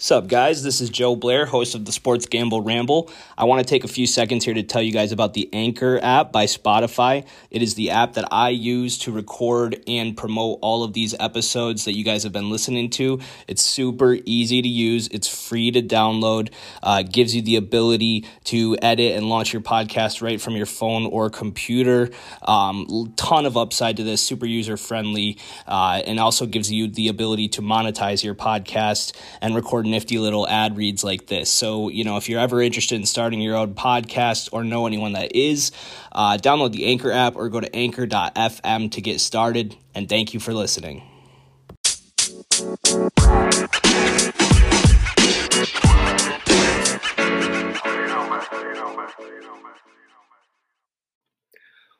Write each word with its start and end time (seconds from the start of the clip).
Sup, 0.00 0.28
guys? 0.28 0.62
This 0.62 0.80
is 0.80 0.90
Joe 0.90 1.16
Blair, 1.16 1.44
host 1.44 1.74
of 1.74 1.84
the 1.84 1.90
Sports 1.90 2.26
Gamble 2.26 2.62
Ramble. 2.62 3.10
I 3.36 3.46
want 3.46 3.66
to 3.66 3.68
take 3.68 3.82
a 3.82 3.88
few 3.88 4.06
seconds 4.06 4.44
here 4.44 4.54
to 4.54 4.62
tell 4.62 4.80
you 4.80 4.92
guys 4.92 5.10
about 5.10 5.34
the 5.34 5.48
Anchor 5.52 5.98
app 6.00 6.30
by 6.30 6.44
Spotify. 6.44 7.26
It 7.50 7.62
is 7.62 7.74
the 7.74 7.90
app 7.90 8.12
that 8.12 8.28
I 8.30 8.50
use 8.50 8.96
to 8.98 9.10
record 9.10 9.82
and 9.88 10.16
promote 10.16 10.60
all 10.62 10.84
of 10.84 10.92
these 10.92 11.16
episodes 11.18 11.84
that 11.84 11.96
you 11.96 12.04
guys 12.04 12.22
have 12.22 12.30
been 12.30 12.48
listening 12.48 12.90
to. 12.90 13.18
It's 13.48 13.60
super 13.60 14.16
easy 14.24 14.62
to 14.62 14.68
use, 14.68 15.08
it's 15.08 15.26
free 15.26 15.72
to 15.72 15.82
download, 15.82 16.52
uh, 16.80 17.02
gives 17.02 17.34
you 17.34 17.42
the 17.42 17.56
ability 17.56 18.24
to 18.44 18.76
edit 18.80 19.16
and 19.16 19.28
launch 19.28 19.52
your 19.52 19.62
podcast 19.62 20.22
right 20.22 20.40
from 20.40 20.54
your 20.54 20.66
phone 20.66 21.06
or 21.06 21.28
computer. 21.28 22.10
Um, 22.42 23.14
ton 23.16 23.46
of 23.46 23.56
upside 23.56 23.96
to 23.96 24.04
this, 24.04 24.22
super 24.22 24.46
user 24.46 24.76
friendly, 24.76 25.38
uh, 25.66 26.02
and 26.06 26.20
also 26.20 26.46
gives 26.46 26.70
you 26.70 26.86
the 26.86 27.08
ability 27.08 27.48
to 27.48 27.62
monetize 27.62 28.22
your 28.22 28.36
podcast 28.36 29.12
and 29.42 29.56
record 29.56 29.87
nifty 29.90 30.18
little 30.18 30.48
ad 30.48 30.76
reads 30.76 31.02
like 31.02 31.26
this. 31.26 31.50
So, 31.50 31.88
you 31.88 32.04
know, 32.04 32.16
if 32.16 32.28
you're 32.28 32.40
ever 32.40 32.62
interested 32.62 32.96
in 32.96 33.06
starting 33.06 33.40
your 33.40 33.56
own 33.56 33.74
podcast 33.74 34.48
or 34.52 34.64
know 34.64 34.86
anyone 34.86 35.12
that 35.12 35.34
is, 35.34 35.72
uh, 36.12 36.36
download 36.36 36.72
the 36.72 36.86
Anchor 36.86 37.10
app 37.10 37.36
or 37.36 37.48
go 37.48 37.60
to 37.60 37.74
anchor.fm 37.74 38.90
to 38.92 39.00
get 39.00 39.20
started. 39.20 39.76
And 39.94 40.08
thank 40.08 40.34
you 40.34 40.40
for 40.40 40.54
listening. 40.54 41.02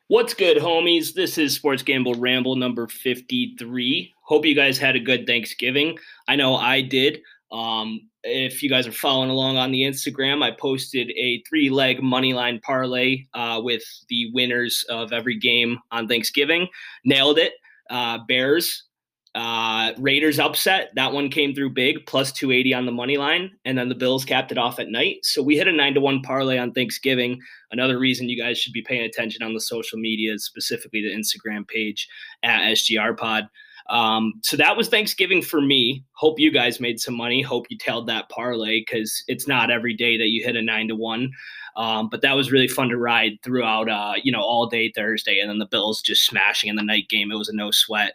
What's 0.08 0.32
good, 0.32 0.56
homies? 0.56 1.12
This 1.12 1.36
is 1.36 1.54
Sports 1.54 1.82
Gamble 1.82 2.14
Ramble 2.14 2.56
number 2.56 2.86
53. 2.86 4.14
Hope 4.22 4.46
you 4.46 4.54
guys 4.54 4.78
had 4.78 4.96
a 4.96 5.00
good 5.00 5.26
Thanksgiving. 5.26 5.98
I 6.26 6.34
know 6.34 6.56
I 6.56 6.80
did. 6.80 7.20
Um, 7.50 8.08
if 8.24 8.62
you 8.62 8.68
guys 8.68 8.86
are 8.86 8.92
following 8.92 9.30
along 9.30 9.56
on 9.56 9.70
the 9.70 9.82
Instagram, 9.82 10.42
I 10.42 10.50
posted 10.50 11.10
a 11.10 11.42
three 11.48 11.70
leg 11.70 12.02
money 12.02 12.34
line 12.34 12.60
parlay 12.62 13.24
uh, 13.34 13.60
with 13.62 13.84
the 14.08 14.30
winners 14.32 14.84
of 14.88 15.12
every 15.12 15.38
game 15.38 15.78
on 15.90 16.08
Thanksgiving. 16.08 16.68
Nailed 17.04 17.38
it. 17.38 17.54
Uh, 17.90 18.18
Bears, 18.28 18.84
uh, 19.34 19.92
Raiders 19.98 20.38
upset. 20.38 20.90
That 20.94 21.12
one 21.12 21.30
came 21.30 21.54
through 21.54 21.70
big, 21.70 22.06
plus 22.06 22.32
280 22.32 22.74
on 22.74 22.86
the 22.86 22.92
money 22.92 23.16
line. 23.16 23.52
And 23.64 23.78
then 23.78 23.88
the 23.88 23.94
Bills 23.94 24.24
capped 24.24 24.52
it 24.52 24.58
off 24.58 24.78
at 24.78 24.88
night. 24.88 25.18
So 25.22 25.42
we 25.42 25.56
hit 25.56 25.68
a 25.68 25.72
nine 25.72 25.94
to 25.94 26.00
one 26.00 26.22
parlay 26.22 26.58
on 26.58 26.72
Thanksgiving. 26.72 27.40
Another 27.70 27.98
reason 27.98 28.28
you 28.28 28.42
guys 28.42 28.58
should 28.58 28.72
be 28.72 28.82
paying 28.82 29.02
attention 29.02 29.42
on 29.42 29.54
the 29.54 29.60
social 29.60 29.98
media, 29.98 30.38
specifically 30.38 31.02
the 31.02 31.14
Instagram 31.14 31.66
page 31.68 32.08
at 32.42 32.72
SGR 32.72 33.16
Pod. 33.16 33.44
Um, 33.88 34.34
so 34.42 34.56
that 34.56 34.76
was 34.76 34.88
Thanksgiving 34.88 35.40
for 35.40 35.60
me. 35.60 36.04
Hope 36.12 36.38
you 36.38 36.50
guys 36.50 36.80
made 36.80 37.00
some 37.00 37.16
money. 37.16 37.40
Hope 37.40 37.66
you 37.70 37.78
tailed 37.78 38.06
that 38.08 38.28
parlay 38.28 38.80
because 38.80 39.24
it's 39.28 39.48
not 39.48 39.70
every 39.70 39.94
day 39.94 40.18
that 40.18 40.28
you 40.28 40.44
hit 40.44 40.56
a 40.56 40.62
nine 40.62 40.88
to 40.88 40.96
one. 40.96 41.30
Um, 41.76 42.08
but 42.10 42.22
that 42.22 42.36
was 42.36 42.52
really 42.52 42.68
fun 42.68 42.88
to 42.88 42.98
ride 42.98 43.38
throughout, 43.42 43.88
uh, 43.88 44.14
you 44.22 44.32
know, 44.32 44.42
all 44.42 44.66
day 44.66 44.92
Thursday, 44.94 45.38
and 45.38 45.48
then 45.48 45.58
the 45.58 45.66
Bills 45.66 46.02
just 46.02 46.26
smashing 46.26 46.68
in 46.68 46.76
the 46.76 46.82
night 46.82 47.08
game. 47.08 47.30
It 47.30 47.36
was 47.36 47.48
a 47.48 47.54
no 47.54 47.70
sweat. 47.70 48.14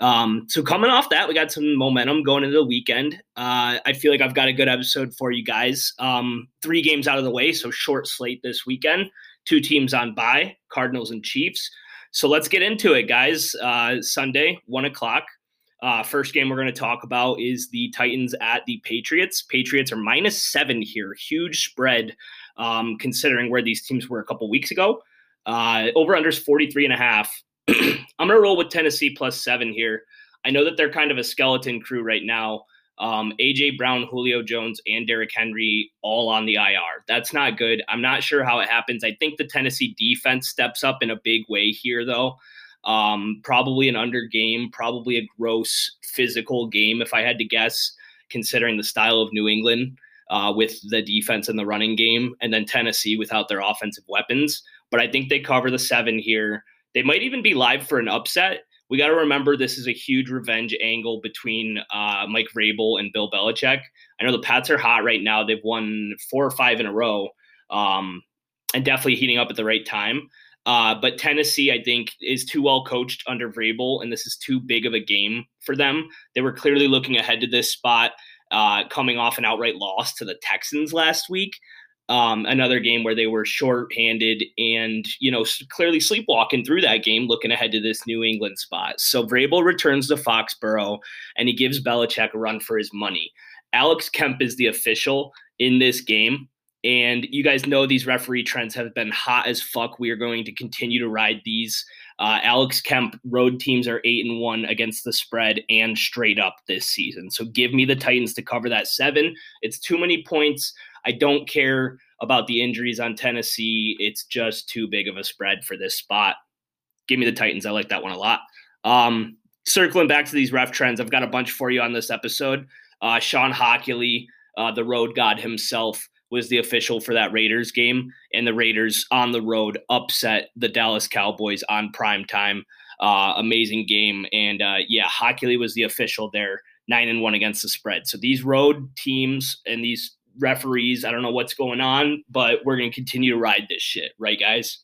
Um, 0.00 0.46
so 0.48 0.62
coming 0.62 0.90
off 0.90 1.10
that, 1.10 1.28
we 1.28 1.34
got 1.34 1.52
some 1.52 1.76
momentum 1.76 2.22
going 2.22 2.42
into 2.42 2.56
the 2.56 2.64
weekend. 2.64 3.14
Uh, 3.36 3.78
I 3.84 3.92
feel 3.94 4.10
like 4.10 4.22
I've 4.22 4.34
got 4.34 4.48
a 4.48 4.52
good 4.52 4.68
episode 4.68 5.14
for 5.14 5.30
you 5.30 5.44
guys. 5.44 5.92
Um, 5.98 6.48
three 6.62 6.82
games 6.82 7.06
out 7.06 7.18
of 7.18 7.24
the 7.24 7.30
way, 7.30 7.52
so 7.52 7.70
short 7.70 8.06
slate 8.06 8.40
this 8.42 8.64
weekend. 8.64 9.10
Two 9.44 9.60
teams 9.60 9.92
on 9.92 10.14
bye, 10.14 10.56
Cardinals 10.70 11.10
and 11.10 11.24
Chiefs. 11.24 11.70
So 12.12 12.28
let's 12.28 12.48
get 12.48 12.62
into 12.62 12.94
it, 12.94 13.04
guys. 13.04 13.54
Uh, 13.54 14.02
Sunday, 14.02 14.58
one 14.66 14.84
o'clock. 14.84 15.24
Uh, 15.82 16.02
first 16.02 16.34
game 16.34 16.48
we're 16.48 16.56
going 16.56 16.66
to 16.66 16.72
talk 16.72 17.04
about 17.04 17.40
is 17.40 17.70
the 17.70 17.90
Titans 17.96 18.34
at 18.40 18.64
the 18.66 18.80
Patriots. 18.84 19.42
Patriots 19.42 19.92
are 19.92 19.96
minus 19.96 20.42
seven 20.42 20.82
here. 20.82 21.14
Huge 21.14 21.64
spread 21.64 22.14
um, 22.58 22.96
considering 22.98 23.50
where 23.50 23.62
these 23.62 23.86
teams 23.86 24.08
were 24.08 24.18
a 24.18 24.24
couple 24.24 24.50
weeks 24.50 24.70
ago. 24.70 25.00
Uh, 25.46 25.86
over 25.94 26.14
under 26.16 26.28
is 26.28 26.38
43 26.38 26.84
and 26.84 26.94
a 26.94 26.96
half. 26.96 27.32
I'm 27.68 28.04
going 28.18 28.30
to 28.30 28.40
roll 28.40 28.56
with 28.56 28.68
Tennessee 28.68 29.14
plus 29.16 29.42
seven 29.42 29.72
here. 29.72 30.02
I 30.44 30.50
know 30.50 30.64
that 30.64 30.76
they're 30.76 30.92
kind 30.92 31.10
of 31.10 31.18
a 31.18 31.24
skeleton 31.24 31.80
crew 31.80 32.02
right 32.02 32.24
now. 32.24 32.64
Um, 33.00 33.32
AJ 33.40 33.78
Brown, 33.78 34.06
Julio 34.10 34.42
Jones, 34.42 34.80
and 34.86 35.06
Derrick 35.06 35.30
Henry 35.34 35.90
all 36.02 36.28
on 36.28 36.44
the 36.44 36.56
IR. 36.56 37.02
That's 37.08 37.32
not 37.32 37.56
good. 37.56 37.82
I'm 37.88 38.02
not 38.02 38.22
sure 38.22 38.44
how 38.44 38.60
it 38.60 38.68
happens. 38.68 39.02
I 39.02 39.14
think 39.14 39.38
the 39.38 39.46
Tennessee 39.46 39.96
defense 39.98 40.48
steps 40.48 40.84
up 40.84 40.98
in 41.02 41.10
a 41.10 41.16
big 41.16 41.44
way 41.48 41.70
here, 41.70 42.04
though. 42.04 42.36
Um, 42.84 43.40
probably 43.42 43.88
an 43.88 43.96
under 43.96 44.26
game, 44.26 44.70
probably 44.70 45.16
a 45.16 45.28
gross 45.38 45.96
physical 46.02 46.66
game, 46.66 47.00
if 47.00 47.14
I 47.14 47.22
had 47.22 47.38
to 47.38 47.44
guess, 47.44 47.92
considering 48.28 48.76
the 48.76 48.84
style 48.84 49.20
of 49.20 49.32
New 49.32 49.48
England 49.48 49.98
uh, 50.28 50.52
with 50.54 50.78
the 50.90 51.00
defense 51.00 51.48
and 51.48 51.58
the 51.58 51.66
running 51.66 51.96
game, 51.96 52.34
and 52.42 52.52
then 52.52 52.66
Tennessee 52.66 53.16
without 53.16 53.48
their 53.48 53.60
offensive 53.60 54.04
weapons. 54.08 54.62
But 54.90 55.00
I 55.00 55.08
think 55.08 55.28
they 55.28 55.40
cover 55.40 55.70
the 55.70 55.78
seven 55.78 56.18
here. 56.18 56.64
They 56.94 57.02
might 57.02 57.22
even 57.22 57.42
be 57.42 57.54
live 57.54 57.86
for 57.86 57.98
an 57.98 58.08
upset 58.08 58.64
we 58.90 58.98
got 58.98 59.06
to 59.06 59.14
remember 59.14 59.56
this 59.56 59.78
is 59.78 59.86
a 59.86 59.92
huge 59.92 60.30
revenge 60.30 60.76
angle 60.82 61.20
between 61.22 61.78
uh, 61.94 62.26
Mike 62.28 62.48
Vrabel 62.54 62.98
and 62.98 63.12
Bill 63.12 63.30
Belichick. 63.30 63.80
I 64.20 64.24
know 64.24 64.32
the 64.32 64.40
Pats 64.40 64.68
are 64.68 64.78
hot 64.78 65.04
right 65.04 65.22
now; 65.22 65.44
they've 65.44 65.64
won 65.64 66.14
four 66.28 66.44
or 66.44 66.50
five 66.50 66.80
in 66.80 66.86
a 66.86 66.92
row, 66.92 67.28
um, 67.70 68.22
and 68.74 68.84
definitely 68.84 69.14
heating 69.14 69.38
up 69.38 69.48
at 69.48 69.56
the 69.56 69.64
right 69.64 69.86
time. 69.86 70.28
Uh, 70.66 70.94
but 71.00 71.18
Tennessee, 71.18 71.72
I 71.72 71.82
think, 71.82 72.12
is 72.20 72.44
too 72.44 72.62
well 72.62 72.84
coached 72.84 73.22
under 73.26 73.50
Vrabel, 73.50 74.02
and 74.02 74.12
this 74.12 74.26
is 74.26 74.36
too 74.36 74.60
big 74.60 74.84
of 74.84 74.92
a 74.92 75.00
game 75.00 75.44
for 75.60 75.76
them. 75.76 76.08
They 76.34 76.40
were 76.40 76.52
clearly 76.52 76.88
looking 76.88 77.16
ahead 77.16 77.40
to 77.40 77.46
this 77.46 77.72
spot, 77.72 78.12
uh, 78.50 78.88
coming 78.88 79.18
off 79.18 79.38
an 79.38 79.44
outright 79.44 79.76
loss 79.76 80.14
to 80.14 80.24
the 80.24 80.38
Texans 80.42 80.92
last 80.92 81.30
week 81.30 81.52
um, 82.10 82.44
another 82.44 82.80
game 82.80 83.04
where 83.04 83.14
they 83.14 83.28
were 83.28 83.44
short-handed 83.44 84.42
and 84.58 85.06
you 85.20 85.30
know 85.30 85.46
clearly 85.70 86.00
sleepwalking 86.00 86.64
through 86.64 86.80
that 86.82 87.04
game, 87.04 87.28
looking 87.28 87.52
ahead 87.52 87.70
to 87.72 87.80
this 87.80 88.06
New 88.06 88.24
England 88.24 88.58
spot. 88.58 89.00
So 89.00 89.24
Vrabel 89.24 89.64
returns 89.64 90.08
to 90.08 90.16
Foxborough 90.16 90.98
and 91.36 91.48
he 91.48 91.54
gives 91.54 91.82
Belichick 91.82 92.34
a 92.34 92.38
run 92.38 92.60
for 92.60 92.76
his 92.76 92.90
money. 92.92 93.32
Alex 93.72 94.08
Kemp 94.08 94.42
is 94.42 94.56
the 94.56 94.66
official 94.66 95.32
in 95.60 95.78
this 95.78 96.00
game. 96.00 96.48
And 96.82 97.26
you 97.30 97.44
guys 97.44 97.66
know 97.66 97.86
these 97.86 98.06
referee 98.06 98.42
trends 98.42 98.74
have 98.74 98.94
been 98.94 99.10
hot 99.10 99.46
as 99.46 99.60
fuck. 99.60 99.98
We 99.98 100.08
are 100.10 100.16
going 100.16 100.44
to 100.46 100.52
continue 100.52 100.98
to 100.98 101.10
ride 101.10 101.42
these. 101.44 101.84
Uh, 102.18 102.38
Alex 102.42 102.80
Kemp 102.80 103.20
road 103.24 103.60
teams 103.60 103.86
are 103.86 104.00
eight 104.04 104.24
and 104.24 104.40
one 104.40 104.64
against 104.64 105.04
the 105.04 105.12
spread 105.12 105.60
and 105.68 105.96
straight 105.96 106.38
up 106.38 106.56
this 106.66 106.86
season. 106.86 107.30
So 107.30 107.44
give 107.44 107.74
me 107.74 107.84
the 107.84 107.96
Titans 107.96 108.32
to 108.34 108.42
cover 108.42 108.70
that 108.70 108.88
seven. 108.88 109.34
It's 109.60 109.78
too 109.78 109.98
many 109.98 110.24
points. 110.24 110.72
I 111.04 111.12
don't 111.12 111.48
care 111.48 111.98
about 112.20 112.46
the 112.46 112.62
injuries 112.62 113.00
on 113.00 113.14
Tennessee. 113.14 113.96
It's 113.98 114.24
just 114.24 114.68
too 114.68 114.86
big 114.88 115.08
of 115.08 115.16
a 115.16 115.24
spread 115.24 115.64
for 115.64 115.76
this 115.76 115.96
spot. 115.96 116.36
Give 117.08 117.18
me 117.18 117.26
the 117.26 117.32
Titans. 117.32 117.66
I 117.66 117.70
like 117.70 117.88
that 117.88 118.02
one 118.02 118.12
a 118.12 118.18
lot. 118.18 118.40
Um, 118.84 119.36
circling 119.64 120.08
back 120.08 120.26
to 120.26 120.32
these 120.32 120.52
ref 120.52 120.70
trends, 120.70 121.00
I've 121.00 121.10
got 121.10 121.22
a 121.22 121.28
bunch 121.28 121.52
for 121.52 121.70
you 121.70 121.80
on 121.80 121.92
this 121.92 122.10
episode. 122.10 122.66
Uh, 123.02 123.18
Shawn 123.18 123.52
Hochuli, 123.52 124.26
uh, 124.58 124.72
the 124.72 124.84
road 124.84 125.14
god 125.14 125.40
himself, 125.40 126.06
was 126.30 126.48
the 126.48 126.58
official 126.58 127.00
for 127.00 127.12
that 127.14 127.32
Raiders 127.32 127.72
game, 127.72 128.12
and 128.32 128.46
the 128.46 128.54
Raiders 128.54 129.04
on 129.10 129.32
the 129.32 129.42
road 129.42 129.78
upset 129.88 130.50
the 130.56 130.68
Dallas 130.68 131.08
Cowboys 131.08 131.62
on 131.68 131.90
prime 131.92 132.24
time. 132.24 132.64
Uh, 133.00 133.34
amazing 133.36 133.86
game, 133.86 134.26
and 134.32 134.62
uh, 134.62 134.76
yeah, 134.88 135.08
Hochuli 135.08 135.58
was 135.58 135.74
the 135.74 135.82
official 135.82 136.30
there, 136.30 136.60
nine 136.86 137.08
and 137.08 137.22
one 137.22 137.34
against 137.34 137.62
the 137.62 137.68
spread. 137.68 138.06
So 138.06 138.18
these 138.18 138.44
road 138.44 138.94
teams 138.96 139.60
and 139.66 139.82
these 139.82 140.16
referees. 140.40 141.04
I 141.04 141.10
don't 141.10 141.22
know 141.22 141.30
what's 141.30 141.54
going 141.54 141.80
on, 141.80 142.24
but 142.28 142.60
we're 142.64 142.76
going 142.76 142.90
to 142.90 142.94
continue 142.94 143.32
to 143.32 143.38
ride 143.38 143.66
this 143.68 143.82
shit, 143.82 144.12
right, 144.18 144.38
guys? 144.38 144.78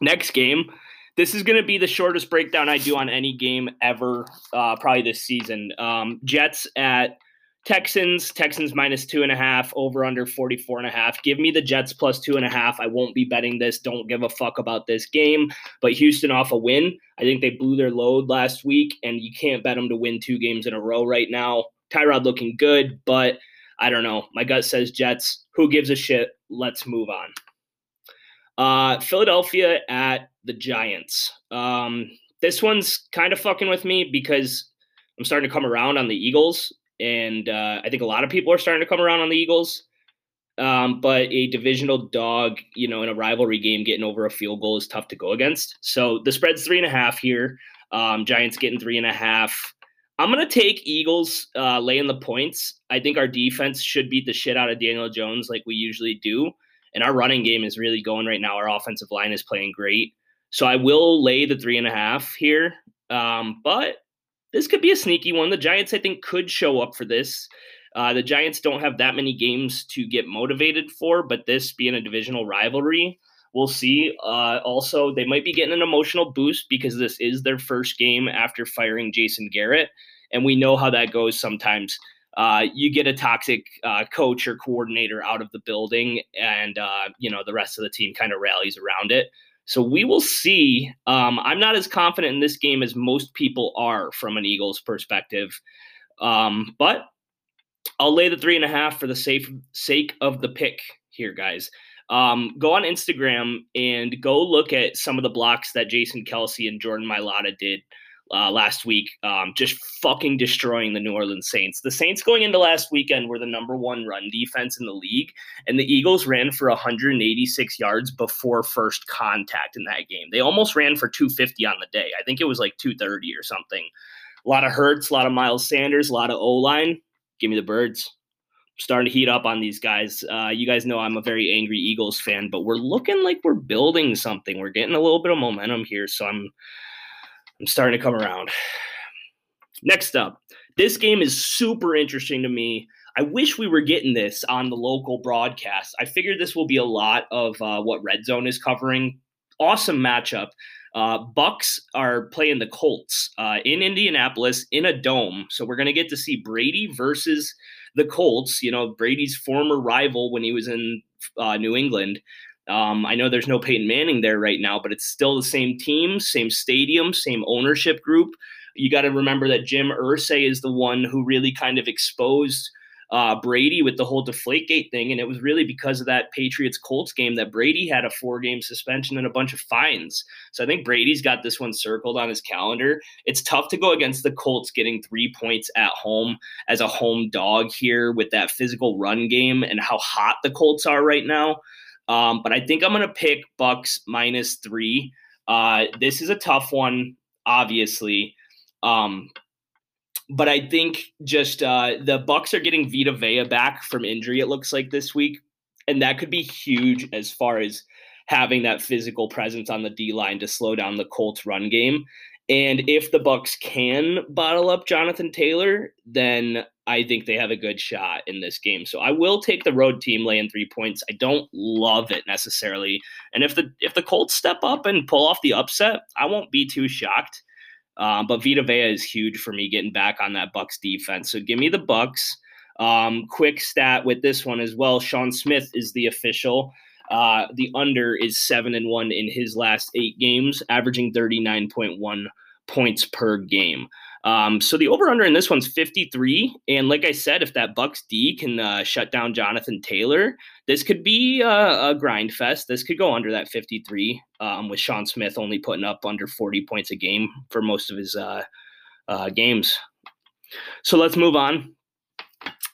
Next 0.00 0.32
game. 0.32 0.70
This 1.16 1.34
is 1.34 1.42
going 1.42 1.60
to 1.60 1.66
be 1.66 1.76
the 1.76 1.86
shortest 1.86 2.30
breakdown 2.30 2.68
I 2.68 2.78
do 2.78 2.96
on 2.96 3.10
any 3.10 3.36
game 3.36 3.68
ever, 3.82 4.24
uh, 4.54 4.76
probably 4.76 5.02
this 5.02 5.22
season. 5.22 5.70
Um, 5.78 6.20
Jets 6.24 6.66
at 6.74 7.18
Texans, 7.64 8.32
Texans 8.32 8.74
minus 8.74 9.06
two 9.06 9.22
and 9.22 9.30
a 9.30 9.36
half, 9.36 9.72
over 9.76 10.04
under 10.04 10.26
44 10.26 10.78
and 10.78 10.88
a 10.88 10.90
half. 10.90 11.22
Give 11.22 11.38
me 11.38 11.50
the 11.50 11.60
Jets 11.60 11.92
plus 11.92 12.18
two 12.18 12.36
and 12.36 12.44
a 12.44 12.48
half. 12.48 12.80
I 12.80 12.86
won't 12.86 13.14
be 13.14 13.24
betting 13.24 13.58
this. 13.58 13.78
Don't 13.78 14.08
give 14.08 14.22
a 14.22 14.28
fuck 14.28 14.58
about 14.58 14.86
this 14.86 15.06
game. 15.06 15.50
But 15.80 15.92
Houston 15.92 16.30
off 16.30 16.50
a 16.50 16.56
win. 16.56 16.96
I 17.18 17.22
think 17.22 17.40
they 17.40 17.50
blew 17.50 17.76
their 17.76 17.90
load 17.90 18.28
last 18.28 18.64
week, 18.64 18.94
and 19.04 19.20
you 19.20 19.32
can't 19.38 19.62
bet 19.62 19.76
them 19.76 19.88
to 19.90 19.96
win 19.96 20.18
two 20.18 20.38
games 20.38 20.66
in 20.66 20.74
a 20.74 20.80
row 20.80 21.04
right 21.04 21.28
now. 21.30 21.66
Tyrod 21.92 22.24
looking 22.24 22.56
good, 22.58 22.98
but 23.04 23.38
I 23.82 23.90
don't 23.90 24.04
know. 24.04 24.26
My 24.32 24.44
gut 24.44 24.64
says 24.64 24.92
Jets. 24.92 25.44
Who 25.56 25.68
gives 25.68 25.90
a 25.90 25.96
shit? 25.96 26.30
Let's 26.48 26.86
move 26.86 27.08
on. 27.08 27.28
Uh, 28.56 29.00
Philadelphia 29.00 29.80
at 29.88 30.30
the 30.44 30.52
Giants. 30.52 31.32
Um, 31.50 32.08
this 32.40 32.62
one's 32.62 33.08
kind 33.12 33.32
of 33.32 33.40
fucking 33.40 33.68
with 33.68 33.84
me 33.84 34.08
because 34.10 34.70
I'm 35.18 35.24
starting 35.24 35.50
to 35.50 35.52
come 35.52 35.66
around 35.66 35.98
on 35.98 36.06
the 36.06 36.14
Eagles, 36.14 36.72
and 37.00 37.48
uh, 37.48 37.80
I 37.84 37.90
think 37.90 38.02
a 38.02 38.06
lot 38.06 38.22
of 38.22 38.30
people 38.30 38.52
are 38.52 38.58
starting 38.58 38.82
to 38.82 38.88
come 38.88 39.00
around 39.00 39.20
on 39.20 39.28
the 39.28 39.36
Eagles. 39.36 39.82
Um, 40.58 41.00
but 41.00 41.22
a 41.30 41.48
divisional 41.48 42.08
dog, 42.08 42.58
you 42.76 42.86
know, 42.86 43.02
in 43.02 43.08
a 43.08 43.14
rivalry 43.14 43.58
game, 43.58 43.84
getting 43.84 44.04
over 44.04 44.26
a 44.26 44.30
field 44.30 44.60
goal 44.60 44.76
is 44.76 44.86
tough 44.86 45.08
to 45.08 45.16
go 45.16 45.32
against. 45.32 45.76
So 45.80 46.20
the 46.24 46.30
spread's 46.30 46.64
three 46.64 46.78
and 46.78 46.86
a 46.86 46.90
half 46.90 47.18
here. 47.18 47.58
Um, 47.90 48.26
Giants 48.26 48.58
getting 48.58 48.78
three 48.78 48.96
and 48.98 49.06
a 49.06 49.12
half. 49.12 49.74
I'm 50.18 50.30
gonna 50.30 50.48
take 50.48 50.86
Eagles 50.86 51.48
uh, 51.56 51.80
laying 51.80 52.06
the 52.06 52.16
points. 52.16 52.80
I 52.90 53.00
think 53.00 53.16
our 53.16 53.28
defense 53.28 53.82
should 53.82 54.10
beat 54.10 54.26
the 54.26 54.32
shit 54.32 54.56
out 54.56 54.70
of 54.70 54.80
Daniel 54.80 55.08
Jones 55.08 55.48
like 55.50 55.62
we 55.66 55.74
usually 55.74 56.20
do, 56.22 56.52
and 56.94 57.02
our 57.02 57.12
running 57.12 57.42
game 57.42 57.64
is 57.64 57.78
really 57.78 58.02
going 58.02 58.26
right 58.26 58.40
now. 58.40 58.56
Our 58.56 58.68
offensive 58.68 59.08
line 59.10 59.32
is 59.32 59.42
playing 59.42 59.72
great, 59.74 60.14
so 60.50 60.66
I 60.66 60.76
will 60.76 61.22
lay 61.22 61.46
the 61.46 61.56
three 61.56 61.78
and 61.78 61.86
a 61.86 61.90
half 61.90 62.34
here. 62.34 62.74
Um, 63.10 63.60
but 63.64 63.96
this 64.52 64.66
could 64.66 64.82
be 64.82 64.92
a 64.92 64.96
sneaky 64.96 65.32
one. 65.32 65.50
The 65.50 65.56
Giants, 65.56 65.94
I 65.94 65.98
think, 65.98 66.22
could 66.22 66.50
show 66.50 66.80
up 66.80 66.94
for 66.94 67.04
this. 67.04 67.48
Uh, 67.94 68.12
the 68.12 68.22
Giants 68.22 68.60
don't 68.60 68.80
have 68.80 68.98
that 68.98 69.14
many 69.14 69.34
games 69.34 69.84
to 69.86 70.06
get 70.06 70.26
motivated 70.26 70.90
for, 70.90 71.22
but 71.22 71.46
this 71.46 71.72
being 71.72 71.94
a 71.94 72.00
divisional 72.00 72.46
rivalry, 72.46 73.18
we'll 73.54 73.68
see. 73.68 74.16
Uh, 74.22 74.60
also, 74.64 75.14
they 75.14 75.24
might 75.24 75.44
be 75.44 75.52
getting 75.52 75.74
an 75.74 75.82
emotional 75.82 76.32
boost 76.32 76.66
because 76.68 76.96
this 76.96 77.16
is 77.20 77.42
their 77.42 77.58
first 77.58 77.98
game 77.98 78.28
after 78.28 78.66
firing 78.66 79.12
Jason 79.12 79.48
Garrett. 79.52 79.90
And 80.32 80.44
we 80.44 80.56
know 80.56 80.76
how 80.76 80.90
that 80.90 81.12
goes 81.12 81.38
sometimes. 81.38 81.98
Uh, 82.36 82.64
you 82.72 82.92
get 82.92 83.06
a 83.06 83.12
toxic 83.12 83.66
uh, 83.84 84.04
coach 84.12 84.48
or 84.48 84.56
coordinator 84.56 85.22
out 85.22 85.42
of 85.42 85.50
the 85.50 85.60
building, 85.66 86.22
and 86.40 86.78
uh, 86.78 87.08
you 87.18 87.30
know 87.30 87.42
the 87.44 87.52
rest 87.52 87.78
of 87.78 87.82
the 87.82 87.90
team 87.90 88.14
kind 88.14 88.32
of 88.32 88.40
rallies 88.40 88.78
around 88.78 89.12
it. 89.12 89.28
So 89.66 89.82
we 89.82 90.04
will 90.04 90.20
see. 90.20 90.90
Um, 91.06 91.38
I'm 91.40 91.60
not 91.60 91.76
as 91.76 91.86
confident 91.86 92.34
in 92.34 92.40
this 92.40 92.56
game 92.56 92.82
as 92.82 92.96
most 92.96 93.34
people 93.34 93.74
are 93.76 94.10
from 94.12 94.38
an 94.38 94.46
Eagles 94.46 94.80
perspective, 94.80 95.60
um, 96.20 96.74
but 96.78 97.02
I'll 97.98 98.14
lay 98.14 98.30
the 98.30 98.36
three 98.36 98.56
and 98.56 98.64
a 98.64 98.68
half 98.68 98.98
for 98.98 99.06
the 99.06 99.14
safe 99.14 99.50
sake 99.72 100.14
of 100.22 100.40
the 100.40 100.48
pick 100.48 100.80
here, 101.10 101.32
guys. 101.32 101.70
Um, 102.12 102.54
go 102.58 102.74
on 102.74 102.82
Instagram 102.82 103.60
and 103.74 104.20
go 104.20 104.40
look 104.40 104.72
at 104.74 104.98
some 104.98 105.16
of 105.18 105.22
the 105.22 105.30
blocks 105.30 105.72
that 105.72 105.88
Jason 105.88 106.24
Kelce 106.24 106.68
and 106.68 106.78
Jordan 106.78 107.08
Mailata 107.08 107.56
did 107.58 107.80
uh, 108.32 108.50
last 108.50 108.84
week, 108.84 109.10
um, 109.22 109.52
just 109.56 109.82
fucking 110.02 110.36
destroying 110.36 110.92
the 110.92 111.00
New 111.00 111.14
Orleans 111.14 111.48
Saints. 111.48 111.80
The 111.80 111.90
Saints 111.90 112.22
going 112.22 112.42
into 112.42 112.58
last 112.58 112.88
weekend 112.92 113.28
were 113.28 113.38
the 113.38 113.46
number 113.46 113.76
one 113.76 114.06
run 114.06 114.28
defense 114.30 114.78
in 114.78 114.84
the 114.84 114.92
league, 114.92 115.30
and 115.66 115.78
the 115.78 115.90
Eagles 115.90 116.26
ran 116.26 116.52
for 116.52 116.68
186 116.68 117.78
yards 117.78 118.10
before 118.10 118.62
first 118.62 119.06
contact 119.06 119.76
in 119.76 119.84
that 119.84 120.08
game. 120.08 120.28
They 120.30 120.40
almost 120.40 120.76
ran 120.76 120.96
for 120.96 121.08
250 121.08 121.64
on 121.64 121.76
the 121.80 121.86
day. 121.98 122.10
I 122.18 122.22
think 122.24 122.40
it 122.40 122.48
was 122.48 122.58
like 122.58 122.76
230 122.76 123.34
or 123.34 123.42
something. 123.42 123.86
A 124.44 124.48
lot 124.48 124.64
of 124.64 124.72
Hurts, 124.72 125.08
a 125.08 125.14
lot 125.14 125.26
of 125.26 125.32
Miles 125.32 125.66
Sanders, 125.66 126.10
a 126.10 126.14
lot 126.14 126.30
of 126.30 126.36
O 126.36 126.52
line. 126.52 127.00
Give 127.38 127.48
me 127.48 127.56
the 127.56 127.62
birds. 127.62 128.10
Starting 128.78 129.10
to 129.10 129.18
heat 129.18 129.28
up 129.28 129.44
on 129.44 129.60
these 129.60 129.78
guys. 129.78 130.24
Uh, 130.30 130.48
you 130.48 130.66
guys 130.66 130.86
know 130.86 130.98
I'm 130.98 131.16
a 131.16 131.22
very 131.22 131.52
angry 131.52 131.78
Eagles 131.78 132.20
fan, 132.20 132.48
but 132.50 132.64
we're 132.64 132.76
looking 132.76 133.22
like 133.22 133.40
we're 133.44 133.54
building 133.54 134.14
something. 134.14 134.58
We're 134.58 134.70
getting 134.70 134.94
a 134.94 135.00
little 135.00 135.22
bit 135.22 135.32
of 135.32 135.38
momentum 135.38 135.84
here, 135.84 136.08
so 136.08 136.26
I'm 136.26 136.48
I'm 137.60 137.66
starting 137.66 137.98
to 137.98 138.02
come 138.02 138.14
around. 138.14 138.50
Next 139.82 140.16
up, 140.16 140.40
this 140.76 140.96
game 140.96 141.22
is 141.22 141.44
super 141.44 141.94
interesting 141.94 142.42
to 142.42 142.48
me. 142.48 142.88
I 143.16 143.22
wish 143.22 143.58
we 143.58 143.68
were 143.68 143.82
getting 143.82 144.14
this 144.14 144.42
on 144.44 144.70
the 144.70 144.76
local 144.76 145.18
broadcast. 145.18 145.94
I 146.00 146.06
figured 146.06 146.40
this 146.40 146.56
will 146.56 146.66
be 146.66 146.78
a 146.78 146.84
lot 146.84 147.24
of 147.30 147.60
uh, 147.60 147.82
what 147.82 148.02
Red 148.02 148.24
Zone 148.24 148.46
is 148.46 148.58
covering. 148.58 149.20
Awesome 149.60 149.98
matchup. 149.98 150.48
Uh, 150.94 151.18
Bucks 151.18 151.80
are 151.94 152.26
playing 152.28 152.58
the 152.58 152.66
Colts 152.66 153.30
uh, 153.38 153.58
in 153.64 153.82
Indianapolis 153.82 154.66
in 154.72 154.84
a 154.84 154.98
dome, 154.98 155.46
so 155.50 155.64
we're 155.64 155.76
going 155.76 155.86
to 155.86 155.92
get 155.92 156.08
to 156.08 156.16
see 156.16 156.36
Brady 156.36 156.88
versus 156.94 157.54
the 157.94 158.04
Colts. 158.04 158.62
You 158.62 158.70
know, 158.70 158.94
Brady's 158.96 159.36
former 159.36 159.80
rival 159.80 160.32
when 160.32 160.42
he 160.42 160.52
was 160.52 160.68
in 160.68 161.02
uh, 161.38 161.56
New 161.56 161.76
England. 161.76 162.20
Um, 162.68 163.04
I 163.04 163.14
know 163.14 163.28
there's 163.28 163.48
no 163.48 163.58
Peyton 163.58 163.88
Manning 163.88 164.20
there 164.20 164.38
right 164.38 164.60
now, 164.60 164.78
but 164.80 164.92
it's 164.92 165.06
still 165.06 165.36
the 165.36 165.42
same 165.42 165.78
team, 165.78 166.20
same 166.20 166.48
stadium, 166.48 167.12
same 167.12 167.44
ownership 167.46 168.00
group. 168.02 168.30
You 168.76 168.90
got 168.90 169.02
to 169.02 169.10
remember 169.10 169.48
that 169.48 169.64
Jim 169.64 169.88
Irsay 169.88 170.48
is 170.48 170.60
the 170.60 170.72
one 170.72 171.04
who 171.04 171.24
really 171.24 171.52
kind 171.52 171.78
of 171.78 171.88
exposed 171.88 172.70
uh, 173.12 173.38
Brady 173.38 173.82
with 173.82 173.98
the 173.98 174.06
whole 174.06 174.24
Deflategate 174.24 174.90
thing, 174.90 175.12
and 175.12 175.20
it 175.20 175.28
was 175.28 175.42
really 175.42 175.64
because 175.64 176.00
of 176.00 176.06
that 176.06 176.32
Patriots 176.32 176.78
Colts 176.78 177.12
game 177.12 177.34
that 177.34 177.52
Brady 177.52 177.86
had 177.86 178.06
a 178.06 178.10
four 178.10 178.40
game 178.40 178.62
suspension 178.62 179.18
and 179.18 179.26
a 179.26 179.30
bunch 179.30 179.52
of 179.52 179.60
fines. 179.60 180.24
So 180.52 180.64
I 180.64 180.66
think 180.66 180.86
Brady's 180.86 181.20
got 181.20 181.42
this 181.42 181.60
one 181.60 181.74
circled 181.74 182.16
on 182.16 182.30
his 182.30 182.40
calendar. 182.40 183.02
It's 183.26 183.42
tough 183.42 183.68
to 183.68 183.76
go 183.76 183.92
against 183.92 184.22
the 184.22 184.32
Colts 184.32 184.70
getting 184.70 185.02
three 185.02 185.32
points 185.38 185.70
at 185.76 185.90
home 185.90 186.38
as 186.68 186.80
a 186.80 186.88
home 186.88 187.28
dog 187.30 187.70
here 187.70 188.12
with 188.12 188.30
that 188.30 188.50
physical 188.50 188.98
run 188.98 189.28
game 189.28 189.62
and 189.62 189.78
how 189.78 189.98
hot 189.98 190.36
the 190.42 190.50
Colts 190.50 190.86
are 190.86 191.04
right 191.04 191.26
now. 191.26 191.58
Um, 192.08 192.40
but 192.42 192.52
I 192.52 192.60
think 192.60 192.82
I'm 192.82 192.92
going 192.92 193.06
to 193.06 193.12
pick 193.12 193.44
Bucks 193.58 194.00
minus 194.08 194.56
three. 194.56 195.12
Uh, 195.46 195.84
this 196.00 196.22
is 196.22 196.30
a 196.30 196.34
tough 196.34 196.72
one, 196.72 197.16
obviously. 197.44 198.34
Um, 198.82 199.28
but 200.32 200.48
I 200.48 200.66
think 200.66 201.12
just 201.24 201.62
uh, 201.62 201.92
the 202.02 202.18
Bucks 202.18 202.54
are 202.54 202.60
getting 202.60 202.90
Vita 202.90 203.12
Vea 203.12 203.44
back 203.44 203.82
from 203.82 204.04
injury. 204.04 204.40
It 204.40 204.48
looks 204.48 204.72
like 204.72 204.90
this 204.90 205.14
week, 205.14 205.38
and 205.86 206.00
that 206.00 206.18
could 206.18 206.30
be 206.30 206.42
huge 206.42 207.06
as 207.12 207.30
far 207.30 207.58
as 207.58 207.82
having 208.26 208.62
that 208.62 208.80
physical 208.80 209.28
presence 209.28 209.68
on 209.68 209.82
the 209.82 209.90
D 209.90 210.12
line 210.12 210.38
to 210.38 210.48
slow 210.48 210.74
down 210.74 210.96
the 210.96 211.04
Colts 211.04 211.44
run 211.44 211.68
game. 211.68 212.04
And 212.48 212.82
if 212.88 213.12
the 213.12 213.18
Bucks 213.18 213.56
can 213.56 214.20
bottle 214.30 214.70
up 214.70 214.86
Jonathan 214.86 215.30
Taylor, 215.32 215.92
then 216.06 216.64
I 216.86 217.04
think 217.04 217.26
they 217.26 217.34
have 217.34 217.50
a 217.50 217.56
good 217.56 217.78
shot 217.78 218.22
in 218.26 218.40
this 218.40 218.58
game. 218.58 218.86
So 218.86 219.00
I 219.00 219.10
will 219.10 219.40
take 219.40 219.64
the 219.64 219.72
road 219.72 220.00
team 220.00 220.24
laying 220.24 220.48
three 220.48 220.68
points. 220.74 221.02
I 221.10 221.12
don't 221.12 221.48
love 221.52 222.10
it 222.10 222.24
necessarily, 222.26 223.00
and 223.34 223.44
if 223.44 223.54
the 223.54 223.70
if 223.80 223.92
the 223.92 224.02
Colts 224.02 224.32
step 224.32 224.58
up 224.62 224.86
and 224.86 225.06
pull 225.06 225.28
off 225.28 225.42
the 225.42 225.52
upset, 225.52 226.00
I 226.16 226.24
won't 226.24 226.50
be 226.50 226.66
too 226.66 226.88
shocked. 226.88 227.42
Um, 227.98 228.26
but 228.26 228.42
Vita 228.42 228.62
Vea 228.62 228.92
is 228.92 229.02
huge 229.02 229.38
for 229.38 229.52
me 229.52 229.68
getting 229.68 229.92
back 229.92 230.18
on 230.20 230.32
that 230.32 230.52
Bucks 230.52 230.78
defense. 230.78 231.30
So 231.30 231.40
give 231.40 231.58
me 231.58 231.68
the 231.68 231.78
Bucks. 231.78 232.36
Um, 232.80 233.26
quick 233.28 233.60
stat 233.60 234.04
with 234.04 234.22
this 234.22 234.46
one 234.46 234.60
as 234.60 234.74
well. 234.74 234.98
Shawn 234.98 235.30
Smith 235.30 235.70
is 235.74 235.92
the 235.92 236.06
official. 236.06 236.72
Uh, 237.10 237.46
the 237.54 237.70
under 237.74 238.14
is 238.14 238.42
seven 238.42 238.74
and 238.74 238.88
one 238.88 239.12
in 239.12 239.30
his 239.30 239.56
last 239.56 239.90
eight 239.94 240.18
games, 240.18 240.62
averaging 240.70 241.12
thirty 241.12 241.38
nine 241.38 241.68
point 241.68 241.98
one 241.98 242.28
points 242.66 243.04
per 243.04 243.36
game. 243.36 243.88
Um, 244.24 244.60
so 244.60 244.76
the 244.76 244.88
over 244.88 245.08
under 245.08 245.24
in 245.24 245.32
this 245.32 245.50
one's 245.50 245.66
53. 245.66 246.54
And 246.68 246.88
like 246.88 247.04
I 247.04 247.12
said, 247.12 247.42
if 247.42 247.54
that 247.54 247.74
Bucks 247.74 248.04
D 248.08 248.36
can 248.36 248.60
uh, 248.60 248.84
shut 248.84 249.10
down 249.10 249.34
Jonathan 249.34 249.80
Taylor, 249.82 250.36
this 250.66 250.82
could 250.82 251.02
be 251.02 251.42
uh, 251.42 251.90
a 251.90 251.94
grind 251.94 252.32
fest. 252.32 252.68
This 252.68 252.84
could 252.84 252.98
go 252.98 253.14
under 253.14 253.32
that 253.32 253.48
53 253.48 254.22
um, 254.40 254.68
with 254.68 254.78
Shawn 254.78 255.06
Smith 255.06 255.38
only 255.38 255.58
putting 255.58 255.84
up 255.84 256.04
under 256.04 256.26
40 256.26 256.66
points 256.66 256.90
a 256.90 256.96
game 256.96 257.28
for 257.50 257.62
most 257.62 257.90
of 257.90 257.96
his 257.96 258.14
uh, 258.14 258.44
uh 259.08 259.30
games. 259.30 259.76
So 260.84 260.96
let's 260.96 261.16
move 261.16 261.34
on. 261.34 261.74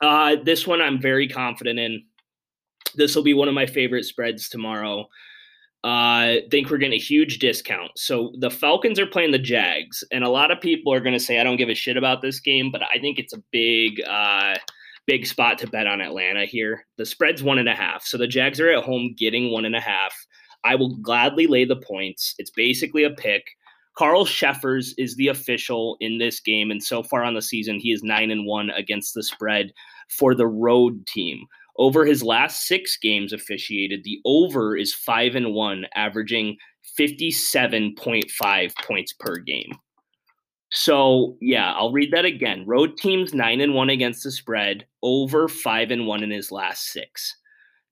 Uh, 0.00 0.36
this 0.44 0.66
one 0.66 0.82
I'm 0.82 1.00
very 1.00 1.28
confident 1.28 1.78
in. 1.78 2.04
This 2.94 3.14
will 3.14 3.22
be 3.22 3.34
one 3.34 3.48
of 3.48 3.54
my 3.54 3.66
favorite 3.66 4.04
spreads 4.04 4.48
tomorrow 4.48 5.08
uh, 5.84 6.36
think 6.50 6.70
we're 6.70 6.78
getting 6.78 6.98
a 6.98 7.02
huge 7.02 7.38
discount. 7.38 7.92
So 7.96 8.32
the 8.38 8.50
Falcons 8.50 8.98
are 8.98 9.06
playing 9.06 9.30
the 9.30 9.38
Jags, 9.38 10.02
and 10.10 10.24
a 10.24 10.28
lot 10.28 10.50
of 10.50 10.60
people 10.60 10.92
are 10.92 11.00
going 11.00 11.14
to 11.14 11.20
say 11.20 11.38
I 11.38 11.44
don't 11.44 11.56
give 11.56 11.68
a 11.68 11.74
shit 11.74 11.96
about 11.96 12.20
this 12.22 12.40
game, 12.40 12.70
but 12.72 12.82
I 12.82 12.98
think 12.98 13.18
it's 13.18 13.32
a 13.32 13.42
big, 13.52 14.00
uh, 14.08 14.56
big 15.06 15.26
spot 15.26 15.58
to 15.58 15.68
bet 15.68 15.86
on 15.86 16.00
Atlanta 16.00 16.46
here. 16.46 16.84
The 16.96 17.06
spread's 17.06 17.42
one 17.42 17.58
and 17.58 17.68
a 17.68 17.74
half, 17.74 18.04
so 18.04 18.18
the 18.18 18.26
Jags 18.26 18.60
are 18.60 18.70
at 18.70 18.84
home 18.84 19.14
getting 19.16 19.52
one 19.52 19.64
and 19.64 19.76
a 19.76 19.80
half. 19.80 20.14
I 20.64 20.74
will 20.74 20.96
gladly 20.96 21.46
lay 21.46 21.64
the 21.64 21.76
points. 21.76 22.34
It's 22.38 22.50
basically 22.50 23.04
a 23.04 23.10
pick. 23.10 23.44
Carl 23.96 24.26
Cheffers 24.26 24.94
is 24.96 25.16
the 25.16 25.28
official 25.28 25.96
in 26.00 26.18
this 26.18 26.40
game, 26.40 26.70
and 26.70 26.82
so 26.82 27.02
far 27.02 27.22
on 27.22 27.34
the 27.34 27.42
season, 27.42 27.78
he 27.78 27.92
is 27.92 28.02
nine 28.02 28.30
and 28.30 28.46
one 28.46 28.70
against 28.70 29.14
the 29.14 29.22
spread 29.22 29.72
for 30.08 30.34
the 30.34 30.46
road 30.46 31.06
team. 31.06 31.46
Over 31.78 32.04
his 32.04 32.22
last 32.22 32.66
six 32.66 32.96
games 32.96 33.32
officiated, 33.32 34.02
the 34.02 34.20
over 34.24 34.76
is 34.76 34.94
five 34.94 35.34
and 35.36 35.54
one, 35.54 35.86
averaging 35.94 36.56
57.5 36.98 38.72
points 38.84 39.12
per 39.12 39.36
game. 39.38 39.70
So 40.70 41.36
yeah, 41.40 41.72
I'll 41.72 41.92
read 41.92 42.12
that 42.12 42.24
again. 42.24 42.64
Road 42.66 42.96
teams 42.98 43.32
nine 43.32 43.60
and 43.60 43.74
one 43.74 43.90
against 43.90 44.24
the 44.24 44.30
spread, 44.30 44.86
over 45.02 45.48
five 45.48 45.90
and 45.90 46.06
one 46.06 46.22
in 46.22 46.30
his 46.30 46.52
last 46.52 46.88
six. 46.88 47.34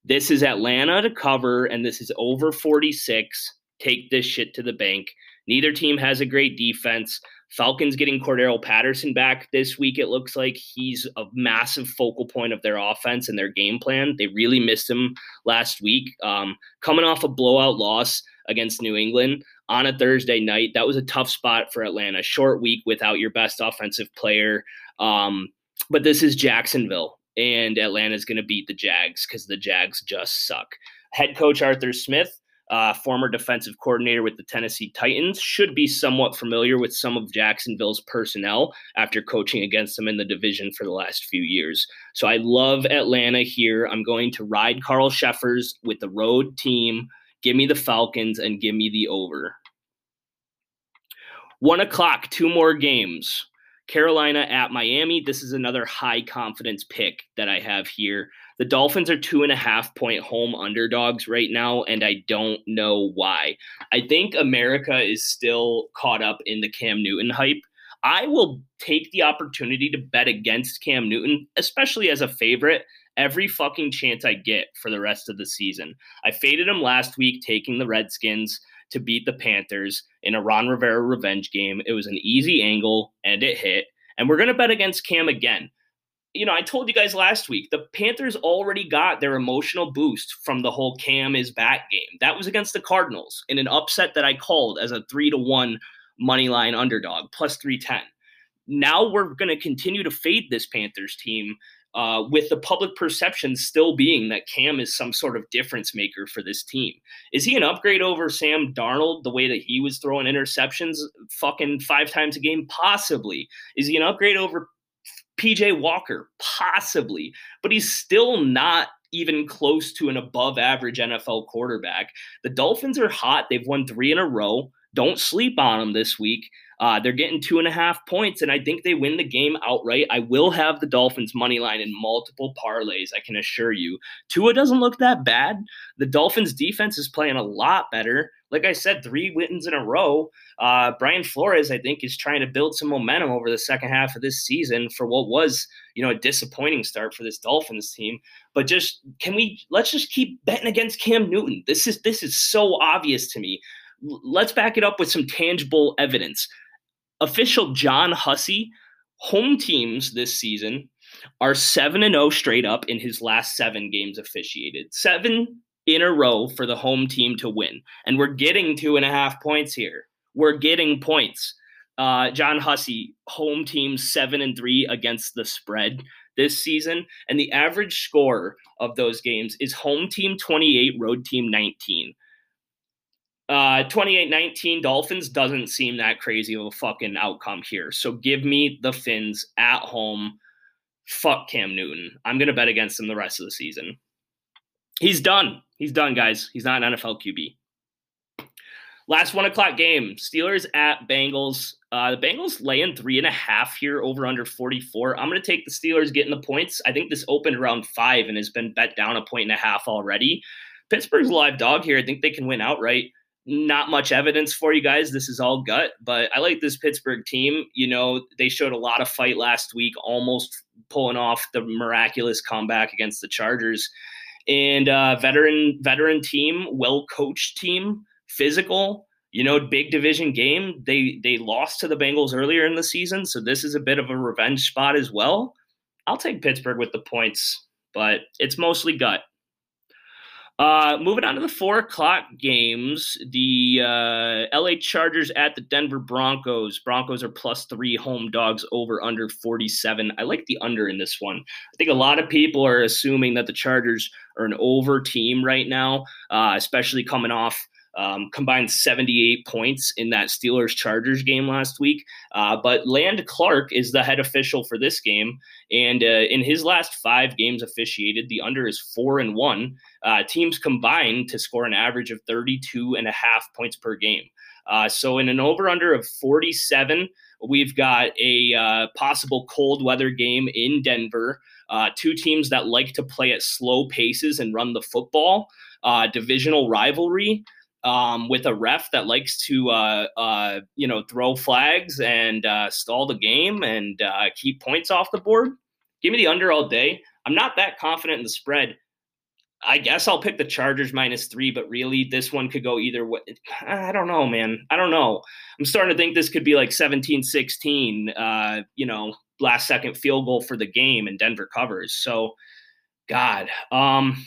This 0.04 0.30
is 0.30 0.42
Atlanta 0.42 1.02
to 1.02 1.10
cover, 1.10 1.64
and 1.64 1.84
this 1.84 2.00
is 2.00 2.12
over 2.16 2.52
46. 2.52 3.54
Take 3.80 4.10
this 4.10 4.26
shit 4.26 4.54
to 4.54 4.62
the 4.62 4.72
bank. 4.72 5.08
Neither 5.46 5.72
team 5.72 5.96
has 5.98 6.20
a 6.20 6.26
great 6.26 6.56
defense. 6.56 7.20
Falcons 7.50 7.96
getting 7.96 8.20
Cordarrelle 8.20 8.62
Patterson 8.62 9.12
back 9.12 9.48
this 9.52 9.78
week. 9.78 9.98
It 9.98 10.08
looks 10.08 10.34
like 10.34 10.56
he's 10.56 11.06
a 11.16 11.24
massive 11.32 11.88
focal 11.88 12.26
point 12.26 12.52
of 12.52 12.60
their 12.62 12.76
offense 12.76 13.28
and 13.28 13.38
their 13.38 13.50
game 13.50 13.78
plan. 13.78 14.16
They 14.18 14.26
really 14.28 14.58
missed 14.58 14.90
him 14.90 15.14
last 15.44 15.80
week. 15.80 16.14
Um, 16.22 16.56
coming 16.80 17.04
off 17.04 17.24
a 17.24 17.28
blowout 17.28 17.76
loss 17.76 18.22
against 18.48 18.82
New 18.82 18.96
England 18.96 19.44
on 19.68 19.86
a 19.86 19.96
Thursday 19.96 20.40
night, 20.40 20.70
that 20.74 20.86
was 20.86 20.96
a 20.96 21.02
tough 21.02 21.30
spot 21.30 21.72
for 21.72 21.82
Atlanta. 21.82 22.22
Short 22.22 22.60
week 22.60 22.82
without 22.84 23.18
your 23.18 23.30
best 23.30 23.60
offensive 23.60 24.12
player. 24.16 24.64
Um, 24.98 25.48
but 25.90 26.02
this 26.02 26.22
is 26.22 26.34
Jacksonville, 26.34 27.18
and 27.36 27.78
Atlanta's 27.78 28.24
going 28.24 28.36
to 28.36 28.42
beat 28.42 28.66
the 28.66 28.74
Jags 28.74 29.26
because 29.26 29.46
the 29.46 29.56
Jags 29.56 30.02
just 30.02 30.46
suck. 30.46 30.74
Head 31.12 31.36
coach 31.36 31.62
Arthur 31.62 31.92
Smith 31.92 32.40
uh, 32.70 32.94
former 32.94 33.28
defensive 33.28 33.74
coordinator 33.82 34.22
with 34.22 34.36
the 34.36 34.42
Tennessee 34.42 34.90
Titans, 34.90 35.40
should 35.40 35.74
be 35.74 35.86
somewhat 35.86 36.36
familiar 36.36 36.78
with 36.78 36.94
some 36.94 37.16
of 37.16 37.32
Jacksonville's 37.32 38.00
personnel 38.06 38.74
after 38.96 39.22
coaching 39.22 39.62
against 39.62 39.96
them 39.96 40.08
in 40.08 40.16
the 40.16 40.24
division 40.24 40.72
for 40.72 40.84
the 40.84 40.92
last 40.92 41.26
few 41.26 41.42
years. 41.42 41.86
So 42.14 42.26
I 42.26 42.38
love 42.38 42.86
Atlanta 42.86 43.42
here. 43.42 43.86
I'm 43.86 44.02
going 44.02 44.32
to 44.32 44.44
ride 44.44 44.82
Carl 44.82 45.10
Cheffers 45.10 45.78
with 45.84 46.00
the 46.00 46.10
road 46.10 46.56
team. 46.58 47.08
Give 47.42 47.56
me 47.56 47.66
the 47.66 47.74
Falcons 47.74 48.38
and 48.38 48.60
give 48.60 48.74
me 48.74 48.90
the 48.90 49.08
over. 49.08 49.54
One 51.60 51.80
o'clock, 51.80 52.28
two 52.30 52.48
more 52.48 52.74
games. 52.74 53.46
Carolina 53.86 54.40
at 54.40 54.72
Miami. 54.72 55.22
This 55.24 55.42
is 55.42 55.52
another 55.52 55.84
high 55.84 56.20
confidence 56.20 56.84
pick 56.84 57.22
that 57.36 57.48
I 57.48 57.60
have 57.60 57.86
here. 57.86 58.30
The 58.58 58.64
Dolphins 58.64 59.10
are 59.10 59.18
two 59.18 59.42
and 59.42 59.52
a 59.52 59.56
half 59.56 59.94
point 59.94 60.22
home 60.22 60.54
underdogs 60.54 61.28
right 61.28 61.50
now, 61.50 61.82
and 61.84 62.02
I 62.02 62.24
don't 62.26 62.60
know 62.66 63.10
why. 63.14 63.58
I 63.92 64.02
think 64.08 64.34
America 64.34 64.98
is 64.98 65.28
still 65.28 65.88
caught 65.94 66.22
up 66.22 66.38
in 66.46 66.60
the 66.60 66.70
Cam 66.70 67.02
Newton 67.02 67.30
hype. 67.30 67.60
I 68.02 68.26
will 68.26 68.62
take 68.78 69.10
the 69.10 69.22
opportunity 69.22 69.90
to 69.90 69.98
bet 69.98 70.28
against 70.28 70.82
Cam 70.82 71.08
Newton, 71.08 71.46
especially 71.56 72.08
as 72.08 72.20
a 72.20 72.28
favorite, 72.28 72.84
every 73.16 73.48
fucking 73.48 73.90
chance 73.90 74.24
I 74.24 74.34
get 74.34 74.68
for 74.80 74.90
the 74.90 75.00
rest 75.00 75.28
of 75.28 75.38
the 75.38 75.46
season. 75.46 75.94
I 76.24 76.30
faded 76.30 76.68
him 76.68 76.80
last 76.80 77.18
week, 77.18 77.42
taking 77.42 77.78
the 77.78 77.86
Redskins 77.86 78.60
to 78.90 79.00
beat 79.00 79.26
the 79.26 79.32
Panthers 79.32 80.02
in 80.22 80.34
a 80.34 80.42
Ron 80.42 80.68
Rivera 80.68 81.00
revenge 81.00 81.50
game. 81.50 81.82
It 81.86 81.92
was 81.92 82.06
an 82.06 82.18
easy 82.22 82.62
angle 82.62 83.12
and 83.24 83.42
it 83.42 83.58
hit. 83.58 83.86
And 84.18 84.28
we're 84.28 84.36
going 84.36 84.48
to 84.48 84.54
bet 84.54 84.70
against 84.70 85.06
Cam 85.06 85.28
again. 85.28 85.70
You 86.36 86.46
know, 86.46 86.54
I 86.54 86.62
told 86.62 86.88
you 86.88 86.94
guys 86.94 87.14
last 87.14 87.48
week, 87.48 87.70
the 87.70 87.86
Panthers 87.92 88.36
already 88.36 88.88
got 88.88 89.20
their 89.20 89.34
emotional 89.36 89.90
boost 89.90 90.36
from 90.42 90.62
the 90.62 90.70
whole 90.70 90.96
Cam 90.96 91.34
is 91.34 91.50
back 91.50 91.90
game. 91.90 92.18
That 92.20 92.36
was 92.36 92.46
against 92.46 92.72
the 92.72 92.80
Cardinals 92.80 93.44
in 93.48 93.58
an 93.58 93.68
upset 93.68 94.14
that 94.14 94.24
I 94.24 94.34
called 94.34 94.78
as 94.80 94.92
a 94.92 95.02
three 95.10 95.30
to 95.30 95.38
one 95.38 95.80
money 96.18 96.48
line 96.48 96.74
underdog, 96.74 97.32
plus 97.32 97.56
310. 97.56 98.02
Now 98.68 99.08
we're 99.08 99.34
going 99.34 99.48
to 99.48 99.56
continue 99.56 100.02
to 100.02 100.10
fade 100.10 100.48
this 100.50 100.66
Panthers 100.66 101.16
team 101.16 101.56
uh, 101.94 102.22
with 102.28 102.48
the 102.50 102.58
public 102.58 102.94
perception 102.94 103.56
still 103.56 103.96
being 103.96 104.28
that 104.28 104.46
Cam 104.46 104.78
is 104.80 104.94
some 104.94 105.14
sort 105.14 105.36
of 105.36 105.48
difference 105.50 105.94
maker 105.94 106.26
for 106.26 106.42
this 106.42 106.62
team. 106.62 106.92
Is 107.32 107.44
he 107.44 107.56
an 107.56 107.62
upgrade 107.62 108.02
over 108.02 108.28
Sam 108.28 108.74
Darnold, 108.74 109.22
the 109.22 109.30
way 109.30 109.48
that 109.48 109.62
he 109.62 109.80
was 109.80 109.98
throwing 109.98 110.26
interceptions 110.26 110.98
fucking 111.30 111.80
five 111.80 112.10
times 112.10 112.36
a 112.36 112.40
game? 112.40 112.66
Possibly. 112.68 113.48
Is 113.76 113.86
he 113.86 113.96
an 113.96 114.02
upgrade 114.02 114.36
over 114.36 114.68
PJ 115.38 115.80
Walker? 115.80 116.30
Possibly. 116.38 117.32
But 117.62 117.72
he's 117.72 117.92
still 117.92 118.40
not 118.40 118.88
even 119.12 119.46
close 119.46 119.92
to 119.94 120.08
an 120.08 120.16
above 120.16 120.58
average 120.58 120.98
NFL 120.98 121.46
quarterback. 121.46 122.12
The 122.42 122.50
Dolphins 122.50 122.98
are 122.98 123.08
hot. 123.08 123.46
They've 123.48 123.66
won 123.66 123.86
three 123.86 124.12
in 124.12 124.18
a 124.18 124.26
row. 124.26 124.70
Don't 124.94 125.18
sleep 125.18 125.58
on 125.58 125.78
them 125.78 125.92
this 125.92 126.18
week. 126.18 126.50
Uh, 126.78 127.00
they're 127.00 127.12
getting 127.12 127.40
two 127.40 127.58
and 127.58 127.66
a 127.66 127.70
half 127.70 128.04
points, 128.06 128.42
and 128.42 128.52
I 128.52 128.58
think 128.58 128.82
they 128.82 128.94
win 128.94 129.16
the 129.16 129.24
game 129.24 129.56
outright. 129.66 130.06
I 130.10 130.18
will 130.18 130.50
have 130.50 130.80
the 130.80 130.86
Dolphins 130.86 131.34
money 131.34 131.58
line 131.58 131.80
in 131.80 131.90
multiple 132.00 132.52
parlays. 132.62 133.10
I 133.16 133.20
can 133.24 133.36
assure 133.36 133.72
you. 133.72 133.98
Tua 134.28 134.52
doesn't 134.52 134.80
look 134.80 134.98
that 134.98 135.24
bad. 135.24 135.56
The 135.96 136.06
Dolphins 136.06 136.52
defense 136.52 136.98
is 136.98 137.08
playing 137.08 137.36
a 137.36 137.42
lot 137.42 137.86
better. 137.90 138.30
Like 138.50 138.64
I 138.64 138.74
said, 138.74 139.02
three 139.02 139.32
wins 139.34 139.66
in 139.66 139.74
a 139.74 139.84
row. 139.84 140.30
Uh, 140.58 140.92
Brian 140.98 141.24
Flores, 141.24 141.70
I 141.70 141.78
think, 141.78 142.04
is 142.04 142.16
trying 142.16 142.40
to 142.40 142.46
build 142.46 142.76
some 142.76 142.88
momentum 142.88 143.30
over 143.30 143.50
the 143.50 143.58
second 143.58 143.88
half 143.88 144.14
of 144.14 144.22
this 144.22 144.44
season 144.44 144.88
for 144.90 145.06
what 145.06 145.28
was, 145.28 145.66
you 145.94 146.02
know, 146.02 146.10
a 146.10 146.14
disappointing 146.14 146.84
start 146.84 147.14
for 147.14 147.24
this 147.24 147.38
Dolphins 147.38 147.92
team. 147.92 148.18
But 148.54 148.66
just 148.66 149.00
can 149.18 149.34
we 149.34 149.60
let's 149.70 149.90
just 149.90 150.12
keep 150.12 150.44
betting 150.44 150.68
against 150.68 151.00
Cam 151.00 151.28
Newton? 151.28 151.64
This 151.66 151.86
is 151.86 152.00
this 152.02 152.22
is 152.22 152.38
so 152.38 152.80
obvious 152.80 153.32
to 153.32 153.40
me 153.40 153.60
let's 154.02 154.52
back 154.52 154.76
it 154.76 154.84
up 154.84 154.98
with 154.98 155.10
some 155.10 155.26
tangible 155.26 155.94
evidence 155.98 156.48
official 157.20 157.72
John 157.72 158.12
Hussey, 158.12 158.70
home 159.18 159.58
teams 159.58 160.12
this 160.12 160.36
season 160.36 160.88
are 161.40 161.54
7 161.54 162.02
and 162.02 162.14
0 162.14 162.30
straight 162.30 162.64
up 162.64 162.86
in 162.88 162.98
his 162.98 163.20
last 163.22 163.56
7 163.56 163.90
games 163.90 164.18
officiated. 164.18 164.92
7 164.92 165.46
in 165.86 166.02
a 166.02 166.12
row 166.12 166.48
for 166.48 166.66
the 166.66 166.76
home 166.76 167.06
team 167.06 167.36
to 167.36 167.48
win. 167.48 167.80
And 168.04 168.18
we're 168.18 168.26
getting 168.26 168.76
two 168.76 168.96
and 168.96 169.04
a 169.04 169.10
half 169.10 169.40
points 169.40 169.72
here. 169.72 170.04
We're 170.34 170.56
getting 170.56 171.00
points. 171.00 171.54
Uh, 171.96 172.30
John 172.30 172.58
Hussey, 172.58 173.14
home 173.28 173.64
team 173.64 173.96
7 173.96 174.40
and 174.40 174.56
3 174.56 174.86
against 174.90 175.34
the 175.34 175.44
spread 175.44 176.02
this 176.36 176.62
season. 176.62 177.06
And 177.28 177.40
the 177.40 177.50
average 177.52 178.00
score 178.02 178.56
of 178.80 178.96
those 178.96 179.20
games 179.20 179.56
is 179.60 179.72
home 179.72 180.08
team 180.10 180.36
28, 180.38 180.94
road 181.00 181.24
team 181.24 181.50
19. 181.50 182.12
Uh, 183.48 183.84
28-19 183.84 184.82
Dolphins 184.82 185.28
doesn't 185.28 185.68
seem 185.68 185.96
that 185.96 186.18
crazy 186.20 186.56
of 186.56 186.66
a 186.66 186.70
fucking 186.72 187.16
outcome 187.16 187.62
here. 187.68 187.92
So 187.92 188.12
give 188.12 188.44
me 188.44 188.80
the 188.82 188.92
Fins 188.92 189.46
at 189.56 189.80
home. 189.80 190.38
Fuck 191.06 191.48
Cam 191.48 191.76
Newton. 191.76 192.18
I'm 192.24 192.38
gonna 192.38 192.52
bet 192.52 192.66
against 192.66 192.98
him 192.98 193.06
the 193.06 193.14
rest 193.14 193.38
of 193.38 193.46
the 193.46 193.52
season. 193.52 193.96
He's 194.98 195.20
done. 195.20 195.62
He's 195.76 195.92
done, 195.92 196.14
guys. 196.14 196.50
He's 196.52 196.64
not 196.64 196.82
an 196.82 196.94
NFL 196.94 197.20
QB. 197.22 197.56
Last 199.06 199.34
one 199.34 199.44
o'clock 199.44 199.76
game: 199.76 200.16
Steelers 200.16 200.66
at 200.74 201.08
Bengals. 201.08 201.74
Uh, 201.92 202.10
the 202.10 202.16
Bengals 202.16 202.60
laying 202.60 202.96
three 202.96 203.18
and 203.18 203.26
a 203.26 203.30
half 203.30 203.76
here, 203.76 204.02
over 204.02 204.26
under 204.26 204.44
44. 204.44 205.20
I'm 205.20 205.28
going 205.28 205.40
to 205.40 205.46
take 205.46 205.64
the 205.64 205.70
Steelers 205.70 206.12
getting 206.12 206.32
the 206.32 206.42
points. 206.42 206.80
I 206.84 206.92
think 206.92 207.08
this 207.08 207.24
opened 207.28 207.56
around 207.56 207.86
five 207.86 208.26
and 208.26 208.36
has 208.36 208.50
been 208.50 208.74
bet 208.74 208.96
down 208.96 209.16
a 209.16 209.24
point 209.24 209.44
and 209.44 209.52
a 209.52 209.62
half 209.62 209.84
already. 209.86 210.42
Pittsburgh's 210.90 211.30
live 211.30 211.56
dog 211.56 211.84
here. 211.84 211.98
I 211.98 212.02
think 212.02 212.20
they 212.20 212.30
can 212.30 212.48
win 212.48 212.60
outright 212.60 213.12
not 213.46 213.90
much 213.90 214.10
evidence 214.10 214.52
for 214.52 214.72
you 214.72 214.82
guys. 214.82 215.12
This 215.12 215.28
is 215.28 215.38
all 215.38 215.62
gut, 215.62 215.92
but 216.00 216.30
I 216.34 216.40
like 216.40 216.60
this 216.60 216.76
Pittsburgh 216.76 217.24
team. 217.24 217.64
You 217.74 217.86
know, 217.86 218.26
they 218.38 218.48
showed 218.48 218.72
a 218.72 218.78
lot 218.78 219.00
of 219.00 219.08
fight 219.08 219.36
last 219.36 219.72
week, 219.74 219.94
almost 220.02 220.64
pulling 220.90 221.16
off 221.16 221.46
the 221.52 221.60
miraculous 221.60 222.40
comeback 222.40 222.92
against 222.92 223.20
the 223.20 223.28
Chargers. 223.28 223.88
And 224.48 224.88
uh, 224.88 225.16
veteran 225.20 225.78
veteran 225.80 226.22
team, 226.22 226.66
well 226.72 227.06
coached 227.06 227.56
team, 227.58 228.04
physical. 228.28 229.06
You 229.32 229.44
know, 229.44 229.60
big 229.60 229.90
division 229.90 230.32
game. 230.32 230.82
They 230.86 231.20
they 231.22 231.36
lost 231.36 231.80
to 231.80 231.88
the 231.88 231.96
Bengals 231.96 232.34
earlier 232.34 232.64
in 232.66 232.74
the 232.74 232.82
season, 232.82 233.26
so 233.26 233.40
this 233.40 233.64
is 233.64 233.74
a 233.74 233.80
bit 233.80 233.98
of 233.98 234.08
a 234.08 234.16
revenge 234.16 234.66
spot 234.66 234.96
as 234.96 235.12
well. 235.12 235.54
I'll 236.06 236.16
take 236.16 236.42
Pittsburgh 236.42 236.78
with 236.78 236.92
the 236.92 237.00
points, 237.00 237.66
but 237.92 238.20
it's 238.38 238.56
mostly 238.56 238.96
gut. 238.96 239.22
Uh, 240.58 240.96
moving 241.02 241.22
on 241.22 241.34
to 241.34 241.40
the 241.40 241.48
four 241.48 241.78
o'clock 241.78 242.24
games, 242.38 243.18
the 243.30 243.82
uh, 243.82 244.58
LA 244.58 244.70
Chargers 244.80 245.30
at 245.36 245.54
the 245.54 245.60
Denver 245.60 245.98
Broncos. 245.98 246.78
Broncos 246.78 247.22
are 247.22 247.28
plus 247.28 247.66
three 247.66 247.94
home 247.94 248.30
dogs 248.30 248.64
over 248.72 249.04
under 249.04 249.28
47. 249.28 250.12
I 250.16 250.22
like 250.22 250.46
the 250.46 250.56
under 250.62 250.88
in 250.88 250.96
this 250.96 251.18
one. 251.20 251.36
I 251.36 251.76
think 251.76 251.90
a 251.90 251.94
lot 251.94 252.18
of 252.18 252.30
people 252.30 252.64
are 252.64 252.82
assuming 252.82 253.34
that 253.34 253.46
the 253.46 253.52
Chargers 253.52 254.10
are 254.38 254.46
an 254.46 254.54
over 254.58 254.98
team 254.98 255.44
right 255.44 255.68
now, 255.68 256.06
uh, 256.30 256.54
especially 256.56 257.04
coming 257.04 257.30
off 257.30 257.68
um, 257.96 258.30
combined 258.32 258.70
78 258.70 259.46
points 259.46 259.92
in 259.96 260.10
that 260.10 260.28
Steelers 260.28 260.74
Chargers 260.74 261.22
game 261.22 261.48
last 261.48 261.80
week. 261.80 262.04
Uh, 262.32 262.56
but 262.56 262.86
Land 262.86 263.26
Clark 263.26 263.72
is 263.72 263.92
the 263.92 264.02
head 264.02 264.20
official 264.20 264.64
for 264.64 264.78
this 264.78 265.00
game. 265.00 265.38
And 265.70 266.02
uh, 266.02 266.26
in 266.30 266.44
his 266.44 266.62
last 266.62 266.94
five 266.96 267.36
games 267.36 267.62
officiated, 267.62 268.28
the 268.28 268.40
under 268.40 268.66
is 268.66 268.80
four 268.80 269.18
and 269.18 269.34
one. 269.34 269.76
Uh, 270.02 270.22
teams 270.28 270.58
combined 270.58 271.28
to 271.30 271.38
score 271.38 271.64
an 271.64 271.72
average 271.72 272.10
of 272.10 272.20
32 272.26 272.94
and 272.94 273.08
a 273.08 273.12
half 273.12 273.48
points 273.54 273.76
per 273.76 273.96
game. 273.96 274.24
Uh, 274.66 274.88
so 274.88 275.18
in 275.18 275.28
an 275.28 275.40
over 275.40 275.68
under 275.68 275.94
of 275.94 276.06
47, 276.06 277.08
we've 277.48 277.74
got 277.76 278.10
a 278.20 278.52
uh, 278.54 278.86
possible 278.96 279.46
cold 279.48 279.82
weather 279.82 280.10
game 280.10 280.48
in 280.54 280.82
Denver. 280.82 281.40
Uh, 281.68 281.90
two 281.96 282.14
teams 282.14 282.50
that 282.50 282.66
like 282.66 282.92
to 282.92 283.02
play 283.02 283.32
at 283.32 283.42
slow 283.42 283.86
paces 283.88 284.38
and 284.38 284.54
run 284.54 284.72
the 284.72 284.82
football. 284.82 285.48
Divisional 286.12 286.68
rivalry 286.68 287.44
um, 287.86 288.28
with 288.28 288.44
a 288.46 288.54
ref 288.54 288.90
that 288.90 289.06
likes 289.06 289.38
to, 289.46 289.70
uh, 289.70 290.08
uh, 290.16 290.60
you 290.74 290.88
know, 290.88 291.04
throw 291.08 291.36
flags 291.36 292.00
and 292.00 292.44
uh, 292.44 292.68
stall 292.68 293.06
the 293.06 293.14
game 293.14 293.62
and 293.62 294.02
uh, 294.02 294.24
keep 294.34 294.60
points 294.60 294.90
off 294.90 295.12
the 295.12 295.20
board. 295.20 295.50
Give 296.02 296.10
me 296.10 296.18
the 296.18 296.26
under 296.26 296.50
all 296.50 296.68
day. 296.68 297.00
I'm 297.24 297.34
not 297.34 297.54
that 297.56 297.78
confident 297.78 298.18
in 298.18 298.24
the 298.24 298.28
spread. 298.28 298.76
I 299.64 299.78
guess 299.78 300.08
I'll 300.08 300.20
pick 300.20 300.36
the 300.36 300.44
Chargers 300.44 300.92
minus 300.92 301.26
three, 301.28 301.52
but 301.52 301.68
really, 301.70 302.08
this 302.10 302.32
one 302.32 302.48
could 302.48 302.64
go 302.64 302.78
either 302.78 303.06
way. 303.06 303.20
I 303.66 303.92
don't 303.92 304.08
know, 304.08 304.26
man. 304.26 304.66
I 304.70 304.76
don't 304.76 304.90
know. 304.90 305.22
I'm 305.58 305.64
starting 305.64 305.96
to 305.96 305.96
think 305.96 306.14
this 306.14 306.28
could 306.28 306.44
be 306.44 306.56
like 306.56 306.72
17 306.72 307.22
16, 307.22 308.10
uh, 308.10 308.62
you 308.74 308.84
know, 308.84 309.14
last 309.38 309.68
second 309.68 309.96
field 309.96 310.26
goal 310.26 310.42
for 310.42 310.56
the 310.56 310.66
game 310.66 311.06
and 311.06 311.18
Denver 311.18 311.48
covers. 311.52 311.94
So, 311.94 312.32
God, 313.08 313.48
um, 313.70 314.26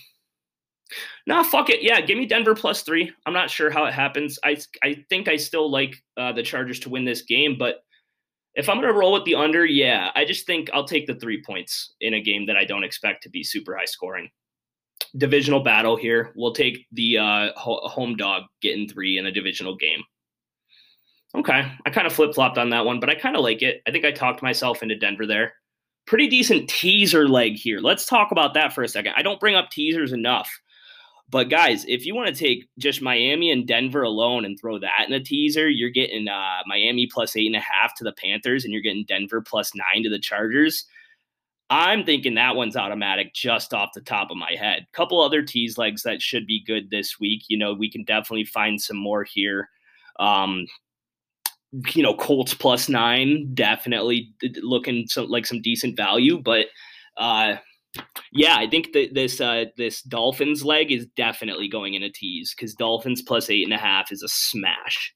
Nah, 1.28 1.44
fuck 1.44 1.70
it. 1.70 1.84
Yeah, 1.84 2.02
give 2.02 2.18
me 2.18 2.26
Denver 2.26 2.56
plus 2.56 2.82
three. 2.82 3.12
I'm 3.26 3.34
not 3.34 3.50
sure 3.50 3.70
how 3.70 3.86
it 3.86 3.94
happens. 3.94 4.40
I 4.44 4.58
I 4.84 5.04
think 5.10 5.28
I 5.28 5.36
still 5.38 5.70
like 5.70 5.96
uh, 6.18 6.32
the 6.34 6.44
Chargers 6.44 6.80
to 6.82 6.90
win 6.90 7.06
this 7.06 7.22
game, 7.22 7.58
but 7.58 7.84
if 8.56 8.68
I'm 8.68 8.82
gonna 8.82 8.94
roll 8.94 9.14
with 9.14 9.26
the 9.26 9.36
under, 9.36 9.66
yeah, 9.66 10.10
I 10.16 10.26
just 10.26 10.46
think 10.48 10.70
I'll 10.74 10.84
take 10.86 11.06
the 11.08 11.16
three 11.16 11.44
points 11.44 11.94
in 12.02 12.16
a 12.16 12.22
game 12.22 12.46
that 12.48 12.58
I 12.58 12.66
don't 12.66 12.84
expect 12.84 13.24
to 13.24 13.30
be 13.30 13.44
super 13.44 13.78
high 13.78 13.86
scoring. 13.86 14.30
divisional 15.18 15.62
battle 15.62 15.96
here. 15.96 16.32
We'll 16.36 16.54
take 16.54 16.86
the 16.92 17.18
uh, 17.20 17.50
ho- 17.56 17.88
home 17.88 18.16
dog 18.16 18.44
getting 18.62 18.88
three 18.90 19.18
in 19.18 19.26
a 19.28 19.32
divisional 19.32 19.76
game. 19.76 20.02
Okay, 21.36 21.72
I 21.86 21.90
kind 21.92 22.08
of 22.08 22.14
flip 22.14 22.34
flopped 22.34 22.58
on 22.58 22.72
that 22.72 22.86
one, 22.86 23.00
but 23.00 23.10
I 23.10 23.16
kind 23.16 23.36
of 23.36 23.44
like 23.44 23.62
it. 23.62 23.82
I 23.88 23.92
think 23.92 24.04
I 24.06 24.12
talked 24.12 24.42
myself 24.42 24.82
into 24.82 24.96
Denver 24.98 25.28
there. 25.28 25.54
Pretty 26.08 26.28
decent 26.28 26.70
teaser 26.70 27.28
leg 27.30 27.54
here. 27.56 27.80
Let's 27.80 28.08
talk 28.08 28.32
about 28.32 28.56
that 28.56 28.74
for 28.74 28.82
a 28.84 28.88
second. 28.88 29.14
I 29.16 29.22
don't 29.22 29.40
bring 29.40 29.56
up 29.56 29.70
teasers 29.70 30.12
enough. 30.12 30.50
But 31.32 31.50
guys, 31.50 31.86
if 31.88 32.06
you 32.06 32.16
want 32.16 32.34
to 32.34 32.40
take 32.40 32.68
just 32.80 33.02
Miami 33.02 33.52
and 33.52 33.68
Denver 33.68 34.02
alone 34.02 34.46
and 34.46 34.60
throw 34.60 34.80
that 34.80 35.06
in 35.08 35.14
a 35.14 35.24
teaser, 35.24 35.70
you're 35.70 35.92
getting 35.92 36.28
uh, 36.28 36.62
Miami 36.66 37.08
plus 37.12 37.36
eight 37.36 37.46
and 37.46 37.56
a 37.56 37.60
half 37.60 37.94
to 37.96 38.04
the 38.04 38.14
Panthers, 38.14 38.64
and 38.64 38.74
you're 38.74 38.82
getting 38.82 39.06
Denver 39.08 39.42
plus 39.42 39.72
nine 39.76 40.04
to 40.04 40.10
the 40.10 40.20
Chargers. 40.20 40.86
I'm 41.70 42.04
thinking 42.04 42.34
that 42.34 42.56
one's 42.56 42.76
automatic 42.76 43.34
just 43.36 43.76
off 43.76 43.92
the 43.94 44.02
top 44.02 44.32
of 44.32 44.38
my 44.38 44.54
head. 44.54 44.88
Couple 44.92 45.22
other 45.22 45.44
tease 45.44 45.78
legs 45.78 46.02
that 46.02 46.20
should 46.20 46.48
be 46.48 46.64
good 46.66 46.90
this 46.90 47.20
week. 47.20 47.44
You 47.48 47.60
know, 47.60 47.74
we 47.74 47.92
can 47.92 48.04
definitely 48.06 48.46
find 48.46 48.82
some 48.82 48.98
more 48.98 49.24
here. 49.24 49.70
Um, 50.20 50.66
you 51.94 52.02
know, 52.02 52.16
Colts 52.16 52.56
plus 52.56 52.90
nine, 52.90 53.52
definitely 53.54 54.34
looking 54.64 55.08
some, 55.08 55.28
like 55.28 55.46
some 55.46 55.62
decent 55.62 55.96
value. 55.96 56.40
But 56.40 56.68
uh, 57.18 57.58
yeah, 58.32 58.56
I 58.58 58.70
think 58.70 58.94
that 58.94 59.14
this 59.14 59.42
uh, 59.42 59.66
this 59.78 60.02
Dolphins 60.02 60.64
leg 60.64 60.92
is 60.92 61.08
definitely 61.16 61.68
going 61.68 61.94
in 61.94 62.04
a 62.04 62.12
tease 62.12 62.54
because 62.56 62.74
Dolphins 62.74 63.22
plus 63.22 63.50
eight 63.50 63.64
and 63.64 63.74
a 63.74 63.78
half 63.78 64.12
is 64.12 64.24
a 64.24 64.28
smash. 64.28 65.14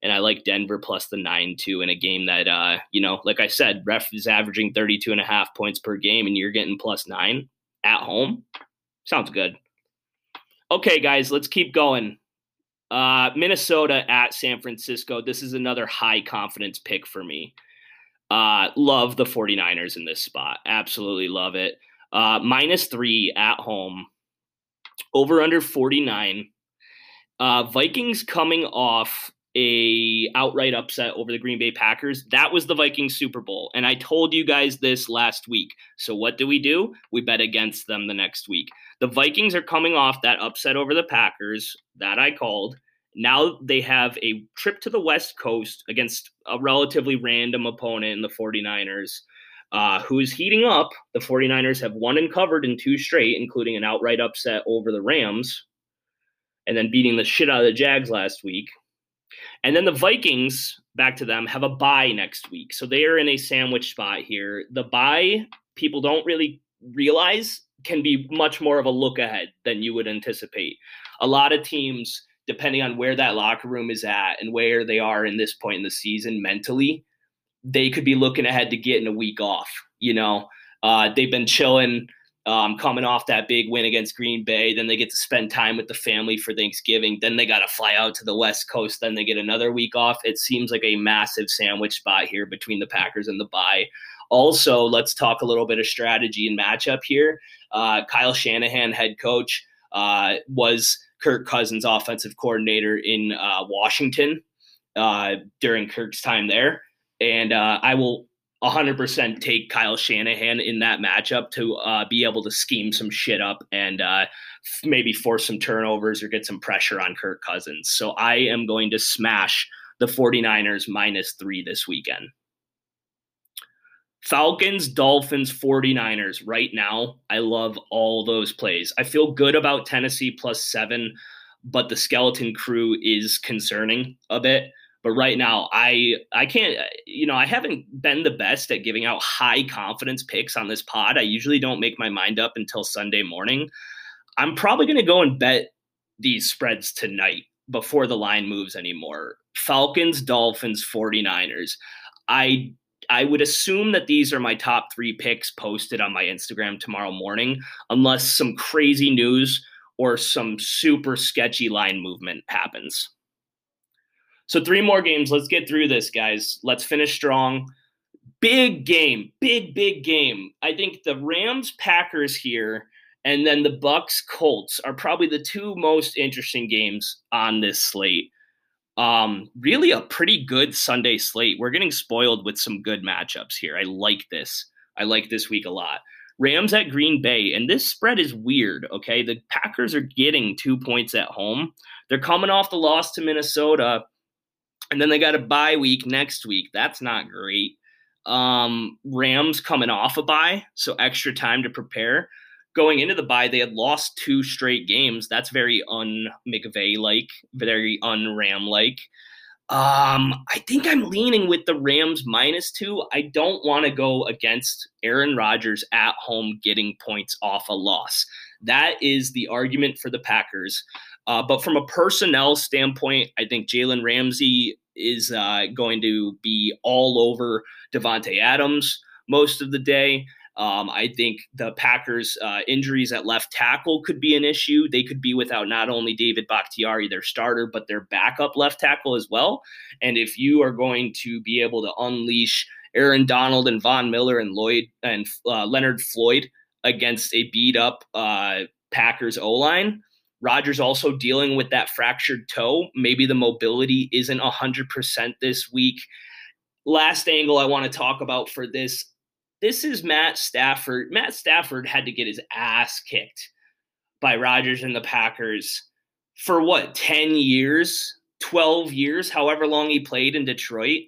And 0.00 0.12
I 0.12 0.18
like 0.18 0.44
Denver 0.44 0.78
plus 0.78 1.08
the 1.08 1.16
nine 1.16 1.56
too 1.58 1.80
in 1.80 1.88
a 1.88 1.96
game 1.96 2.26
that 2.26 2.46
uh, 2.46 2.78
you 2.92 3.00
know, 3.00 3.20
like 3.24 3.40
I 3.40 3.48
said, 3.48 3.82
ref 3.86 4.08
is 4.12 4.26
averaging 4.26 4.72
32 4.72 5.10
and 5.10 5.20
a 5.20 5.24
half 5.24 5.54
points 5.54 5.80
per 5.80 5.96
game, 5.96 6.26
and 6.26 6.36
you're 6.36 6.52
getting 6.52 6.78
plus 6.78 7.08
nine 7.08 7.48
at 7.84 8.00
home. 8.00 8.44
Sounds 9.04 9.30
good. 9.30 9.56
Okay, 10.70 11.00
guys, 11.00 11.32
let's 11.32 11.48
keep 11.48 11.72
going. 11.72 12.18
Uh, 12.90 13.30
Minnesota 13.36 14.08
at 14.10 14.34
San 14.34 14.60
Francisco. 14.60 15.20
This 15.20 15.42
is 15.42 15.54
another 15.54 15.86
high 15.86 16.20
confidence 16.20 16.78
pick 16.78 17.06
for 17.06 17.24
me. 17.24 17.54
Uh, 18.30 18.68
love 18.76 19.16
the 19.16 19.24
49ers 19.24 19.96
in 19.96 20.04
this 20.04 20.20
spot. 20.20 20.58
Absolutely 20.66 21.28
love 21.28 21.54
it. 21.54 21.78
Uh, 22.12 22.38
minus 22.38 22.86
three 22.86 23.32
at 23.36 23.58
home. 23.60 24.06
Over 25.14 25.42
under 25.42 25.60
49. 25.60 26.48
Uh, 27.40 27.62
Vikings 27.64 28.22
coming 28.22 28.64
off 28.64 29.30
a 29.56 30.30
outright 30.34 30.74
upset 30.74 31.14
over 31.14 31.32
the 31.32 31.38
Green 31.38 31.58
Bay 31.58 31.72
Packers. 31.72 32.24
That 32.30 32.52
was 32.52 32.66
the 32.66 32.74
Vikings 32.74 33.16
Super 33.16 33.40
Bowl. 33.40 33.70
And 33.74 33.86
I 33.86 33.94
told 33.94 34.32
you 34.32 34.44
guys 34.44 34.78
this 34.78 35.08
last 35.08 35.48
week. 35.48 35.70
So 35.96 36.14
what 36.14 36.38
do 36.38 36.46
we 36.46 36.58
do? 36.58 36.94
We 37.10 37.22
bet 37.22 37.40
against 37.40 37.86
them 37.86 38.06
the 38.06 38.14
next 38.14 38.48
week. 38.48 38.68
The 39.00 39.08
Vikings 39.08 39.54
are 39.54 39.62
coming 39.62 39.94
off 39.94 40.22
that 40.22 40.40
upset 40.40 40.76
over 40.76 40.94
the 40.94 41.02
Packers 41.02 41.76
that 41.98 42.18
I 42.18 42.30
called. 42.30 42.76
Now 43.16 43.58
they 43.62 43.80
have 43.80 44.16
a 44.22 44.44
trip 44.56 44.80
to 44.82 44.90
the 44.90 45.00
West 45.00 45.38
Coast 45.38 45.82
against 45.88 46.30
a 46.46 46.58
relatively 46.60 47.16
random 47.16 47.66
opponent 47.66 48.12
in 48.12 48.22
the 48.22 48.28
49ers. 48.28 49.22
Uh, 49.70 50.00
who 50.00 50.18
is 50.18 50.32
heating 50.32 50.64
up. 50.64 50.88
The 51.12 51.20
49ers 51.20 51.78
have 51.82 51.92
won 51.92 52.16
and 52.16 52.32
covered 52.32 52.64
in 52.64 52.78
two 52.78 52.96
straight, 52.96 53.36
including 53.38 53.76
an 53.76 53.84
outright 53.84 54.18
upset 54.18 54.62
over 54.66 54.90
the 54.90 55.02
Rams, 55.02 55.66
and 56.66 56.74
then 56.74 56.90
beating 56.90 57.18
the 57.18 57.24
shit 57.24 57.50
out 57.50 57.60
of 57.60 57.66
the 57.66 57.72
Jags 57.74 58.08
last 58.08 58.42
week. 58.42 58.70
And 59.62 59.76
then 59.76 59.84
the 59.84 59.92
Vikings, 59.92 60.80
back 60.94 61.16
to 61.16 61.24
them, 61.24 61.46
have 61.46 61.64
a 61.64 61.68
bye 61.68 62.12
next 62.12 62.50
week. 62.50 62.72
So 62.72 62.86
they 62.86 63.04
are 63.04 63.18
in 63.18 63.28
a 63.28 63.36
sandwich 63.36 63.90
spot 63.90 64.20
here. 64.20 64.64
The 64.72 64.84
bye, 64.84 65.46
people 65.76 66.00
don't 66.00 66.24
really 66.24 66.62
realize, 66.94 67.60
can 67.84 68.02
be 68.02 68.26
much 68.30 68.60
more 68.60 68.78
of 68.78 68.86
a 68.86 68.90
look 68.90 69.18
ahead 69.18 69.52
than 69.64 69.82
you 69.82 69.94
would 69.94 70.08
anticipate. 70.08 70.76
A 71.20 71.26
lot 71.26 71.52
of 71.52 71.62
teams, 71.62 72.22
depending 72.46 72.82
on 72.82 72.96
where 72.96 73.16
that 73.16 73.34
locker 73.34 73.68
room 73.68 73.90
is 73.90 74.04
at 74.04 74.40
and 74.40 74.52
where 74.52 74.84
they 74.84 74.98
are 74.98 75.26
in 75.26 75.36
this 75.36 75.54
point 75.54 75.76
in 75.76 75.82
the 75.82 75.90
season 75.90 76.40
mentally, 76.40 77.04
they 77.68 77.90
could 77.90 78.04
be 78.04 78.14
looking 78.14 78.46
ahead 78.46 78.70
to 78.70 78.76
getting 78.76 79.06
a 79.06 79.12
week 79.12 79.40
off. 79.40 79.68
You 80.00 80.14
know, 80.14 80.48
uh, 80.82 81.10
they've 81.14 81.30
been 81.30 81.46
chilling 81.46 82.08
um, 82.46 82.78
coming 82.78 83.04
off 83.04 83.26
that 83.26 83.46
big 83.46 83.66
win 83.68 83.84
against 83.84 84.16
Green 84.16 84.42
Bay. 84.42 84.74
Then 84.74 84.86
they 84.86 84.96
get 84.96 85.10
to 85.10 85.16
spend 85.16 85.50
time 85.50 85.76
with 85.76 85.86
the 85.86 85.94
family 85.94 86.38
for 86.38 86.54
Thanksgiving. 86.54 87.18
Then 87.20 87.36
they 87.36 87.44
got 87.44 87.58
to 87.58 87.68
fly 87.68 87.94
out 87.94 88.14
to 88.16 88.24
the 88.24 88.34
West 88.34 88.70
Coast. 88.70 89.00
Then 89.00 89.14
they 89.14 89.24
get 89.24 89.36
another 89.36 89.70
week 89.70 89.94
off. 89.94 90.18
It 90.24 90.38
seems 90.38 90.70
like 90.70 90.84
a 90.84 90.96
massive 90.96 91.50
sandwich 91.50 91.96
spot 91.96 92.24
here 92.24 92.46
between 92.46 92.78
the 92.78 92.86
Packers 92.86 93.28
and 93.28 93.38
the 93.38 93.48
bye. 93.52 93.84
Also, 94.30 94.84
let's 94.84 95.12
talk 95.12 95.42
a 95.42 95.46
little 95.46 95.66
bit 95.66 95.78
of 95.78 95.86
strategy 95.86 96.46
and 96.46 96.58
matchup 96.58 97.00
here. 97.04 97.38
Uh, 97.72 98.04
Kyle 98.06 98.32
Shanahan, 98.34 98.92
head 98.92 99.16
coach, 99.20 99.62
uh, 99.92 100.36
was 100.48 100.98
Kirk 101.22 101.46
Cousins' 101.46 101.84
offensive 101.84 102.36
coordinator 102.36 102.96
in 102.96 103.32
uh, 103.32 103.64
Washington 103.68 104.42
uh, 104.96 105.36
during 105.60 105.88
Kirk's 105.88 106.22
time 106.22 106.48
there. 106.48 106.82
And 107.20 107.52
uh, 107.52 107.80
I 107.82 107.94
will 107.94 108.26
100% 108.62 109.40
take 109.40 109.70
Kyle 109.70 109.96
Shanahan 109.96 110.58
in 110.60 110.80
that 110.80 110.98
matchup 110.98 111.50
to 111.52 111.74
uh, 111.76 112.04
be 112.08 112.24
able 112.24 112.42
to 112.42 112.50
scheme 112.50 112.92
some 112.92 113.10
shit 113.10 113.40
up 113.40 113.64
and 113.70 114.00
uh, 114.00 114.26
maybe 114.84 115.12
force 115.12 115.46
some 115.46 115.58
turnovers 115.58 116.22
or 116.22 116.28
get 116.28 116.44
some 116.44 116.58
pressure 116.58 117.00
on 117.00 117.14
Kirk 117.14 117.40
Cousins. 117.42 117.90
So 117.90 118.10
I 118.12 118.36
am 118.36 118.66
going 118.66 118.90
to 118.90 118.98
smash 118.98 119.68
the 120.00 120.06
49ers 120.06 120.88
minus 120.88 121.32
three 121.32 121.62
this 121.62 121.86
weekend. 121.86 122.28
Falcons, 124.22 124.88
Dolphins, 124.88 125.52
49ers 125.52 126.42
right 126.44 126.70
now. 126.72 127.16
I 127.30 127.38
love 127.38 127.78
all 127.90 128.24
those 128.24 128.52
plays. 128.52 128.92
I 128.98 129.04
feel 129.04 129.32
good 129.32 129.54
about 129.54 129.86
Tennessee 129.86 130.32
plus 130.32 130.62
seven, 130.62 131.14
but 131.62 131.88
the 131.88 131.96
skeleton 131.96 132.54
crew 132.54 132.96
is 133.00 133.38
concerning 133.38 134.16
a 134.28 134.40
bit. 134.40 134.70
But 135.02 135.12
right 135.12 135.38
now, 135.38 135.68
I 135.72 136.14
I 136.32 136.46
can't. 136.46 136.78
Uh, 136.78 136.84
you 137.06 137.26
know, 137.26 137.36
I 137.36 137.46
haven't 137.46 137.84
been 138.02 138.24
the 138.24 138.32
best 138.32 138.70
at 138.70 138.84
giving 138.84 139.04
out 139.04 139.22
high 139.22 139.62
confidence 139.64 140.22
picks 140.22 140.56
on 140.56 140.68
this 140.68 140.82
pod. 140.82 141.16
I 141.16 141.22
usually 141.22 141.58
don't 141.58 141.80
make 141.80 141.98
my 141.98 142.08
mind 142.08 142.38
up 142.38 142.52
until 142.56 142.84
Sunday 142.84 143.22
morning. 143.22 143.70
I'm 144.36 144.54
probably 144.54 144.86
going 144.86 144.96
to 144.96 145.02
go 145.02 145.22
and 145.22 145.38
bet 145.38 145.68
these 146.18 146.50
spreads 146.50 146.92
tonight 146.92 147.44
before 147.70 148.06
the 148.06 148.16
line 148.16 148.48
moves 148.48 148.74
anymore. 148.76 149.36
Falcons, 149.54 150.22
Dolphins, 150.22 150.86
49ers. 150.92 151.72
I 152.28 152.72
I 153.10 153.24
would 153.24 153.40
assume 153.40 153.92
that 153.92 154.06
these 154.06 154.32
are 154.32 154.40
my 154.40 154.54
top 154.54 154.88
3 154.94 155.14
picks 155.14 155.50
posted 155.50 156.00
on 156.00 156.12
my 156.12 156.24
Instagram 156.24 156.78
tomorrow 156.78 157.10
morning 157.10 157.60
unless 157.88 158.36
some 158.36 158.54
crazy 158.56 159.10
news 159.10 159.64
or 159.96 160.16
some 160.16 160.58
super 160.58 161.16
sketchy 161.16 161.68
line 161.68 162.00
movement 162.00 162.44
happens. 162.48 163.08
So 164.48 164.62
three 164.62 164.82
more 164.82 165.02
games. 165.02 165.30
Let's 165.30 165.48
get 165.48 165.68
through 165.68 165.88
this, 165.88 166.10
guys. 166.10 166.58
Let's 166.62 166.84
finish 166.84 167.14
strong. 167.14 167.66
Big 168.40 168.84
game, 168.84 169.32
big 169.40 169.74
big 169.74 170.04
game. 170.04 170.50
I 170.62 170.74
think 170.74 171.02
the 171.04 171.16
Rams 171.16 171.72
Packers 171.78 172.36
here 172.36 172.88
and 173.24 173.46
then 173.46 173.62
the 173.62 173.70
Bucks 173.70 174.22
Colts 174.22 174.80
are 174.80 174.94
probably 174.94 175.28
the 175.28 175.42
two 175.42 175.74
most 175.76 176.16
interesting 176.16 176.68
games 176.68 177.18
on 177.32 177.60
this 177.60 177.82
slate. 177.82 178.30
Um, 178.96 179.50
really 179.60 179.90
a 179.90 180.00
pretty 180.00 180.44
good 180.44 180.74
Sunday 180.74 181.18
slate. 181.18 181.58
We're 181.58 181.70
getting 181.70 181.90
spoiled 181.90 182.44
with 182.44 182.58
some 182.58 182.82
good 182.82 183.04
matchups 183.04 183.56
here. 183.60 183.76
I 183.76 183.82
like 183.82 184.24
this. 184.30 184.66
I 184.96 185.04
like 185.04 185.30
this 185.30 185.50
week 185.50 185.66
a 185.66 185.70
lot. 185.70 186.00
Rams 186.38 186.72
at 186.72 186.90
Green 186.90 187.20
Bay, 187.20 187.52
and 187.52 187.68
this 187.68 187.88
spread 187.88 188.18
is 188.18 188.32
weird. 188.32 188.86
Okay, 188.92 189.22
the 189.22 189.40
Packers 189.50 189.94
are 189.94 190.00
getting 190.00 190.56
two 190.56 190.78
points 190.78 191.14
at 191.14 191.28
home. 191.28 191.72
They're 192.08 192.18
coming 192.18 192.50
off 192.50 192.70
the 192.70 192.76
loss 192.76 193.12
to 193.12 193.20
Minnesota 193.20 194.04
and 194.90 195.00
then 195.00 195.08
they 195.08 195.18
got 195.18 195.34
a 195.34 195.38
bye 195.38 195.76
week 195.76 196.06
next 196.06 196.46
week. 196.46 196.70
That's 196.72 197.00
not 197.00 197.28
great. 197.28 197.72
Um, 198.26 198.98
Rams 199.04 199.60
coming 199.60 199.90
off 199.90 200.16
a 200.16 200.22
bye, 200.22 200.64
so 200.74 200.94
extra 200.94 201.32
time 201.32 201.62
to 201.62 201.70
prepare. 201.70 202.28
Going 202.74 202.98
into 202.98 203.14
the 203.14 203.22
bye, 203.22 203.48
they 203.48 203.58
had 203.58 203.72
lost 203.72 204.20
two 204.22 204.42
straight 204.42 204.86
games. 204.86 205.28
That's 205.28 205.50
very 205.50 205.82
un 205.88 206.28
McVay 206.46 206.96
like, 206.96 207.28
very 207.54 207.98
un 208.02 208.36
Ram 208.36 208.66
like. 208.66 208.98
Um, 209.70 210.34
I 210.48 210.60
think 210.66 210.86
I'm 210.86 211.10
leaning 211.10 211.46
with 211.46 211.66
the 211.66 211.78
Rams 211.78 212.24
minus 212.24 212.72
two. 212.72 213.02
I 213.12 213.22
don't 213.22 213.64
want 213.66 213.84
to 213.84 213.90
go 213.90 214.24
against 214.24 214.88
Aaron 215.02 215.36
Rodgers 215.36 215.84
at 215.92 216.14
home 216.18 216.58
getting 216.62 216.96
points 217.04 217.36
off 217.42 217.68
a 217.68 217.74
loss. 217.74 218.24
That 218.62 218.94
is 219.02 219.32
the 219.32 219.46
argument 219.48 219.98
for 219.98 220.08
the 220.10 220.18
Packers. 220.18 220.82
Uh, 221.28 221.42
but 221.42 221.62
from 221.62 221.76
a 221.76 221.86
personnel 221.86 222.56
standpoint, 222.56 223.30
I 223.38 223.44
think 223.44 223.68
Jalen 223.68 224.02
Ramsey 224.02 224.80
is 224.96 225.30
uh, 225.30 225.66
going 225.76 226.00
to 226.02 226.36
be 226.42 226.74
all 226.82 227.20
over 227.20 227.62
Davante 227.94 228.40
Adams 228.40 228.98
most 229.28 229.62
of 229.62 229.70
the 229.70 229.78
day. 229.78 230.26
Um, 230.56 230.90
I 230.90 231.12
think 231.16 231.42
the 231.54 231.70
Packers' 231.72 232.36
uh, 232.42 232.60
injuries 232.66 233.12
at 233.12 233.26
left 233.26 233.52
tackle 233.52 234.02
could 234.02 234.20
be 234.20 234.34
an 234.34 234.42
issue. 234.42 234.88
They 234.88 235.04
could 235.04 235.20
be 235.20 235.34
without 235.34 235.68
not 235.68 235.88
only 235.88 236.14
David 236.14 236.46
Bakhtiari, 236.48 237.06
their 237.06 237.22
starter, 237.22 237.68
but 237.72 237.86
their 237.86 238.00
backup 238.00 238.56
left 238.56 238.80
tackle 238.80 239.14
as 239.14 239.28
well. 239.30 239.62
And 240.02 240.18
if 240.18 240.36
you 240.36 240.62
are 240.62 240.72
going 240.72 241.12
to 241.18 241.40
be 241.42 241.62
able 241.62 241.82
to 241.82 241.92
unleash 241.98 242.66
Aaron 242.94 243.26
Donald 243.26 243.68
and 243.68 243.80
Von 243.80 244.10
Miller 244.10 244.38
and 244.38 244.52
Lloyd 244.52 244.84
and 245.02 245.26
uh, 245.46 245.66
Leonard 245.66 246.00
Floyd 246.00 246.50
against 246.82 247.34
a 247.34 247.48
beat 247.52 247.76
up 247.76 248.04
uh, 248.14 248.62
Packers 248.90 249.38
O 249.38 249.52
line. 249.52 250.02
Rodgers 250.40 250.80
also 250.80 251.16
dealing 251.16 251.56
with 251.56 251.70
that 251.70 251.90
fractured 251.90 252.48
toe. 252.48 252.88
Maybe 252.94 253.26
the 253.26 253.34
mobility 253.34 254.08
isn't 254.12 254.40
100% 254.40 255.34
this 255.40 255.72
week. 255.72 256.00
Last 256.86 257.28
angle 257.28 257.58
I 257.58 257.64
want 257.64 257.90
to 257.90 257.98
talk 257.98 258.20
about 258.20 258.48
for 258.48 258.66
this 258.66 259.04
this 259.60 259.82
is 259.82 260.04
Matt 260.04 260.38
Stafford. 260.38 261.08
Matt 261.10 261.34
Stafford 261.34 261.86
had 261.86 262.04
to 262.04 262.12
get 262.12 262.28
his 262.28 262.40
ass 262.54 263.00
kicked 263.00 263.50
by 264.20 264.36
Rodgers 264.36 264.84
and 264.84 264.94
the 264.94 265.00
Packers 265.00 265.82
for 266.36 266.62
what, 266.62 266.94
10 266.94 267.34
years, 267.34 268.20
12 268.40 268.92
years, 268.92 269.30
however 269.30 269.66
long 269.66 269.90
he 269.90 270.00
played 270.00 270.36
in 270.36 270.44
Detroit. 270.44 271.02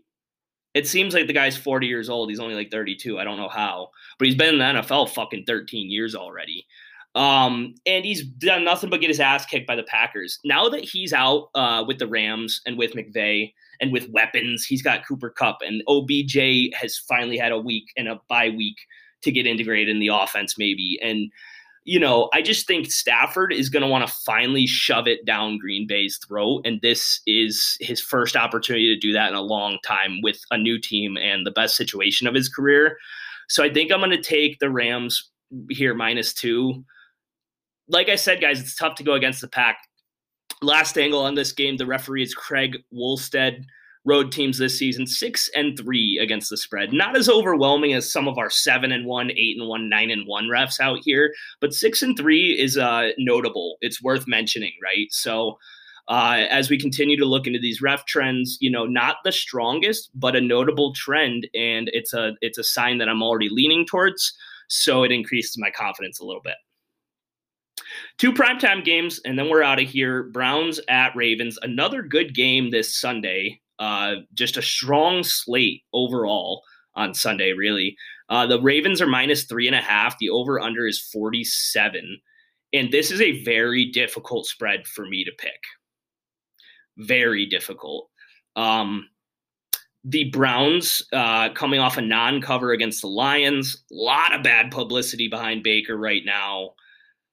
It 0.74 0.86
seems 0.86 1.14
like 1.14 1.26
the 1.26 1.32
guy's 1.32 1.56
40 1.56 1.86
years 1.86 2.08
old. 2.08 2.28
He's 2.28 2.40
only 2.40 2.54
like 2.54 2.70
32. 2.70 3.18
I 3.18 3.24
don't 3.24 3.36
know 3.36 3.48
how, 3.48 3.90
but 4.18 4.26
he's 4.26 4.36
been 4.36 4.54
in 4.54 4.58
the 4.58 4.80
NFL 4.80 5.10
fucking 5.10 5.44
13 5.46 5.90
years 5.90 6.14
already. 6.14 6.66
Um, 7.14 7.74
and 7.86 8.04
he's 8.04 8.24
done 8.24 8.64
nothing 8.64 8.88
but 8.88 9.00
get 9.00 9.10
his 9.10 9.20
ass 9.20 9.44
kicked 9.44 9.66
by 9.66 9.76
the 9.76 9.82
Packers. 9.82 10.38
Now 10.44 10.68
that 10.68 10.84
he's 10.84 11.12
out 11.12 11.48
uh, 11.54 11.84
with 11.86 11.98
the 11.98 12.06
Rams 12.06 12.60
and 12.66 12.78
with 12.78 12.94
McVay 12.94 13.52
and 13.80 13.92
with 13.92 14.08
weapons, 14.10 14.64
he's 14.64 14.82
got 14.82 15.06
Cooper 15.06 15.30
Kupp 15.30 15.58
and 15.62 15.82
OBJ 15.88 16.72
has 16.74 16.96
finally 16.96 17.36
had 17.36 17.52
a 17.52 17.58
week 17.58 17.90
and 17.96 18.08
a 18.08 18.20
bye 18.28 18.50
week 18.50 18.76
to 19.22 19.32
get 19.32 19.46
integrated 19.46 19.88
in 19.88 19.98
the 19.98 20.08
offense, 20.08 20.56
maybe. 20.56 20.98
And 21.02 21.30
you 21.84 21.98
know, 21.98 22.28
I 22.34 22.42
just 22.42 22.66
think 22.66 22.90
Stafford 22.90 23.52
is 23.52 23.70
going 23.70 23.82
to 23.82 23.88
want 23.88 24.06
to 24.06 24.14
finally 24.26 24.66
shove 24.66 25.08
it 25.08 25.24
down 25.24 25.58
Green 25.58 25.86
Bay's 25.86 26.18
throat. 26.18 26.60
And 26.64 26.78
this 26.82 27.20
is 27.26 27.76
his 27.80 28.00
first 28.00 28.36
opportunity 28.36 28.94
to 28.94 29.00
do 29.00 29.12
that 29.14 29.30
in 29.30 29.34
a 29.34 29.40
long 29.40 29.78
time 29.84 30.20
with 30.22 30.38
a 30.50 30.58
new 30.58 30.78
team 30.78 31.16
and 31.16 31.46
the 31.46 31.50
best 31.50 31.76
situation 31.76 32.26
of 32.26 32.34
his 32.34 32.50
career. 32.50 32.98
So 33.48 33.64
I 33.64 33.72
think 33.72 33.90
I'm 33.90 34.00
going 34.00 34.10
to 34.10 34.22
take 34.22 34.58
the 34.58 34.70
Rams 34.70 35.30
here 35.70 35.94
minus 35.94 36.34
two 36.34 36.84
like 37.90 38.09
I 38.09 38.16
said, 38.16 38.40
guys, 38.40 38.61
it's 38.61 38.76
tough 38.76 38.94
to 38.96 39.05
go 39.05 39.14
against 39.14 39.40
the 39.40 39.48
pack. 39.48 39.79
Last 40.62 40.96
angle 40.96 41.20
on 41.20 41.35
this 41.35 41.53
game, 41.53 41.76
the 41.76 41.87
referee 41.87 42.22
is 42.22 42.35
Craig 42.35 42.79
Wrolstad. 42.94 43.64
Road 44.07 44.33
teams 44.33 44.57
this 44.57 44.79
season 44.79 45.07
six 45.07 45.50
and 45.55 45.76
three 45.76 46.18
against 46.22 46.48
the 46.48 46.57
spread. 46.57 46.90
Not 46.90 47.18
as 47.18 47.29
overwhelming 47.29 47.92
as 47.92 48.11
some 48.11 48.29
of 48.29 48.38
our 48.38 48.48
seven 48.48 48.92
and 48.92 49.05
one, 49.05 49.31
eight 49.33 49.59
and 49.59 49.68
one, 49.68 49.90
nine 49.90 50.11
and 50.11 50.26
one 50.26 50.46
refs 50.46 50.81
out 50.81 51.00
here, 51.03 51.35
but 51.61 51.74
six 51.74 52.00
and 52.00 52.16
three 52.16 52.59
is 52.59 52.79
uh, 52.79 53.11
notable. 53.18 53.76
It's 53.83 54.03
worth 54.03 54.26
mentioning, 54.26 54.72
right? 54.83 55.09
So 55.11 55.59
uh, 56.09 56.46
as 56.48 56.70
we 56.70 56.79
continue 56.79 57.18
to 57.18 57.26
look 57.26 57.46
into 57.46 57.59
these 57.59 57.83
ref 57.83 58.07
trends, 58.07 58.57
you 58.61 58.70
know, 58.70 58.87
not 58.87 59.16
the 59.22 59.33
strongest, 59.33 60.11
but 60.14 60.35
a 60.35 60.40
notable 60.40 60.94
trend, 60.94 61.46
and 61.55 61.90
it's 61.92 62.14
a 62.14 62.33
it's 62.40 62.59
a 62.59 62.64
sign 62.64 62.98
that 62.98 63.09
I'm 63.09 63.22
already 63.22 63.50
leaning 63.50 63.85
towards. 63.85 64.35
So 64.68 65.03
it 65.05 65.12
increases 65.12 65.59
my 65.59 65.70
confidence 65.70 66.20
a 66.20 66.24
little 66.24 66.42
bit. 66.42 66.57
Two 68.20 68.35
primetime 68.35 68.85
games, 68.85 69.18
and 69.24 69.38
then 69.38 69.48
we're 69.48 69.62
out 69.62 69.80
of 69.80 69.88
here. 69.88 70.24
Browns 70.24 70.78
at 70.90 71.16
Ravens. 71.16 71.59
Another 71.62 72.02
good 72.02 72.35
game 72.35 72.68
this 72.68 72.94
Sunday. 72.94 73.62
Uh, 73.78 74.16
just 74.35 74.59
a 74.59 74.62
strong 74.62 75.22
slate 75.24 75.85
overall 75.94 76.62
on 76.94 77.14
Sunday, 77.14 77.54
really. 77.54 77.96
Uh, 78.28 78.46
the 78.46 78.61
Ravens 78.61 79.00
are 79.00 79.06
minus 79.06 79.44
three 79.44 79.66
and 79.66 79.74
a 79.74 79.80
half. 79.80 80.18
The 80.18 80.28
over 80.28 80.61
under 80.61 80.87
is 80.87 81.00
47. 81.00 82.20
And 82.74 82.92
this 82.92 83.11
is 83.11 83.22
a 83.22 83.42
very 83.42 83.87
difficult 83.87 84.44
spread 84.44 84.87
for 84.87 85.06
me 85.06 85.24
to 85.24 85.33
pick. 85.38 85.62
Very 86.98 87.46
difficult. 87.46 88.11
Um, 88.54 89.09
the 90.04 90.24
Browns 90.24 91.00
uh, 91.14 91.54
coming 91.54 91.80
off 91.80 91.96
a 91.96 92.02
non 92.02 92.42
cover 92.42 92.72
against 92.72 93.00
the 93.00 93.09
Lions. 93.09 93.83
A 93.90 93.94
lot 93.94 94.35
of 94.35 94.42
bad 94.42 94.70
publicity 94.70 95.28
behind 95.28 95.62
Baker 95.62 95.96
right 95.96 96.22
now 96.22 96.74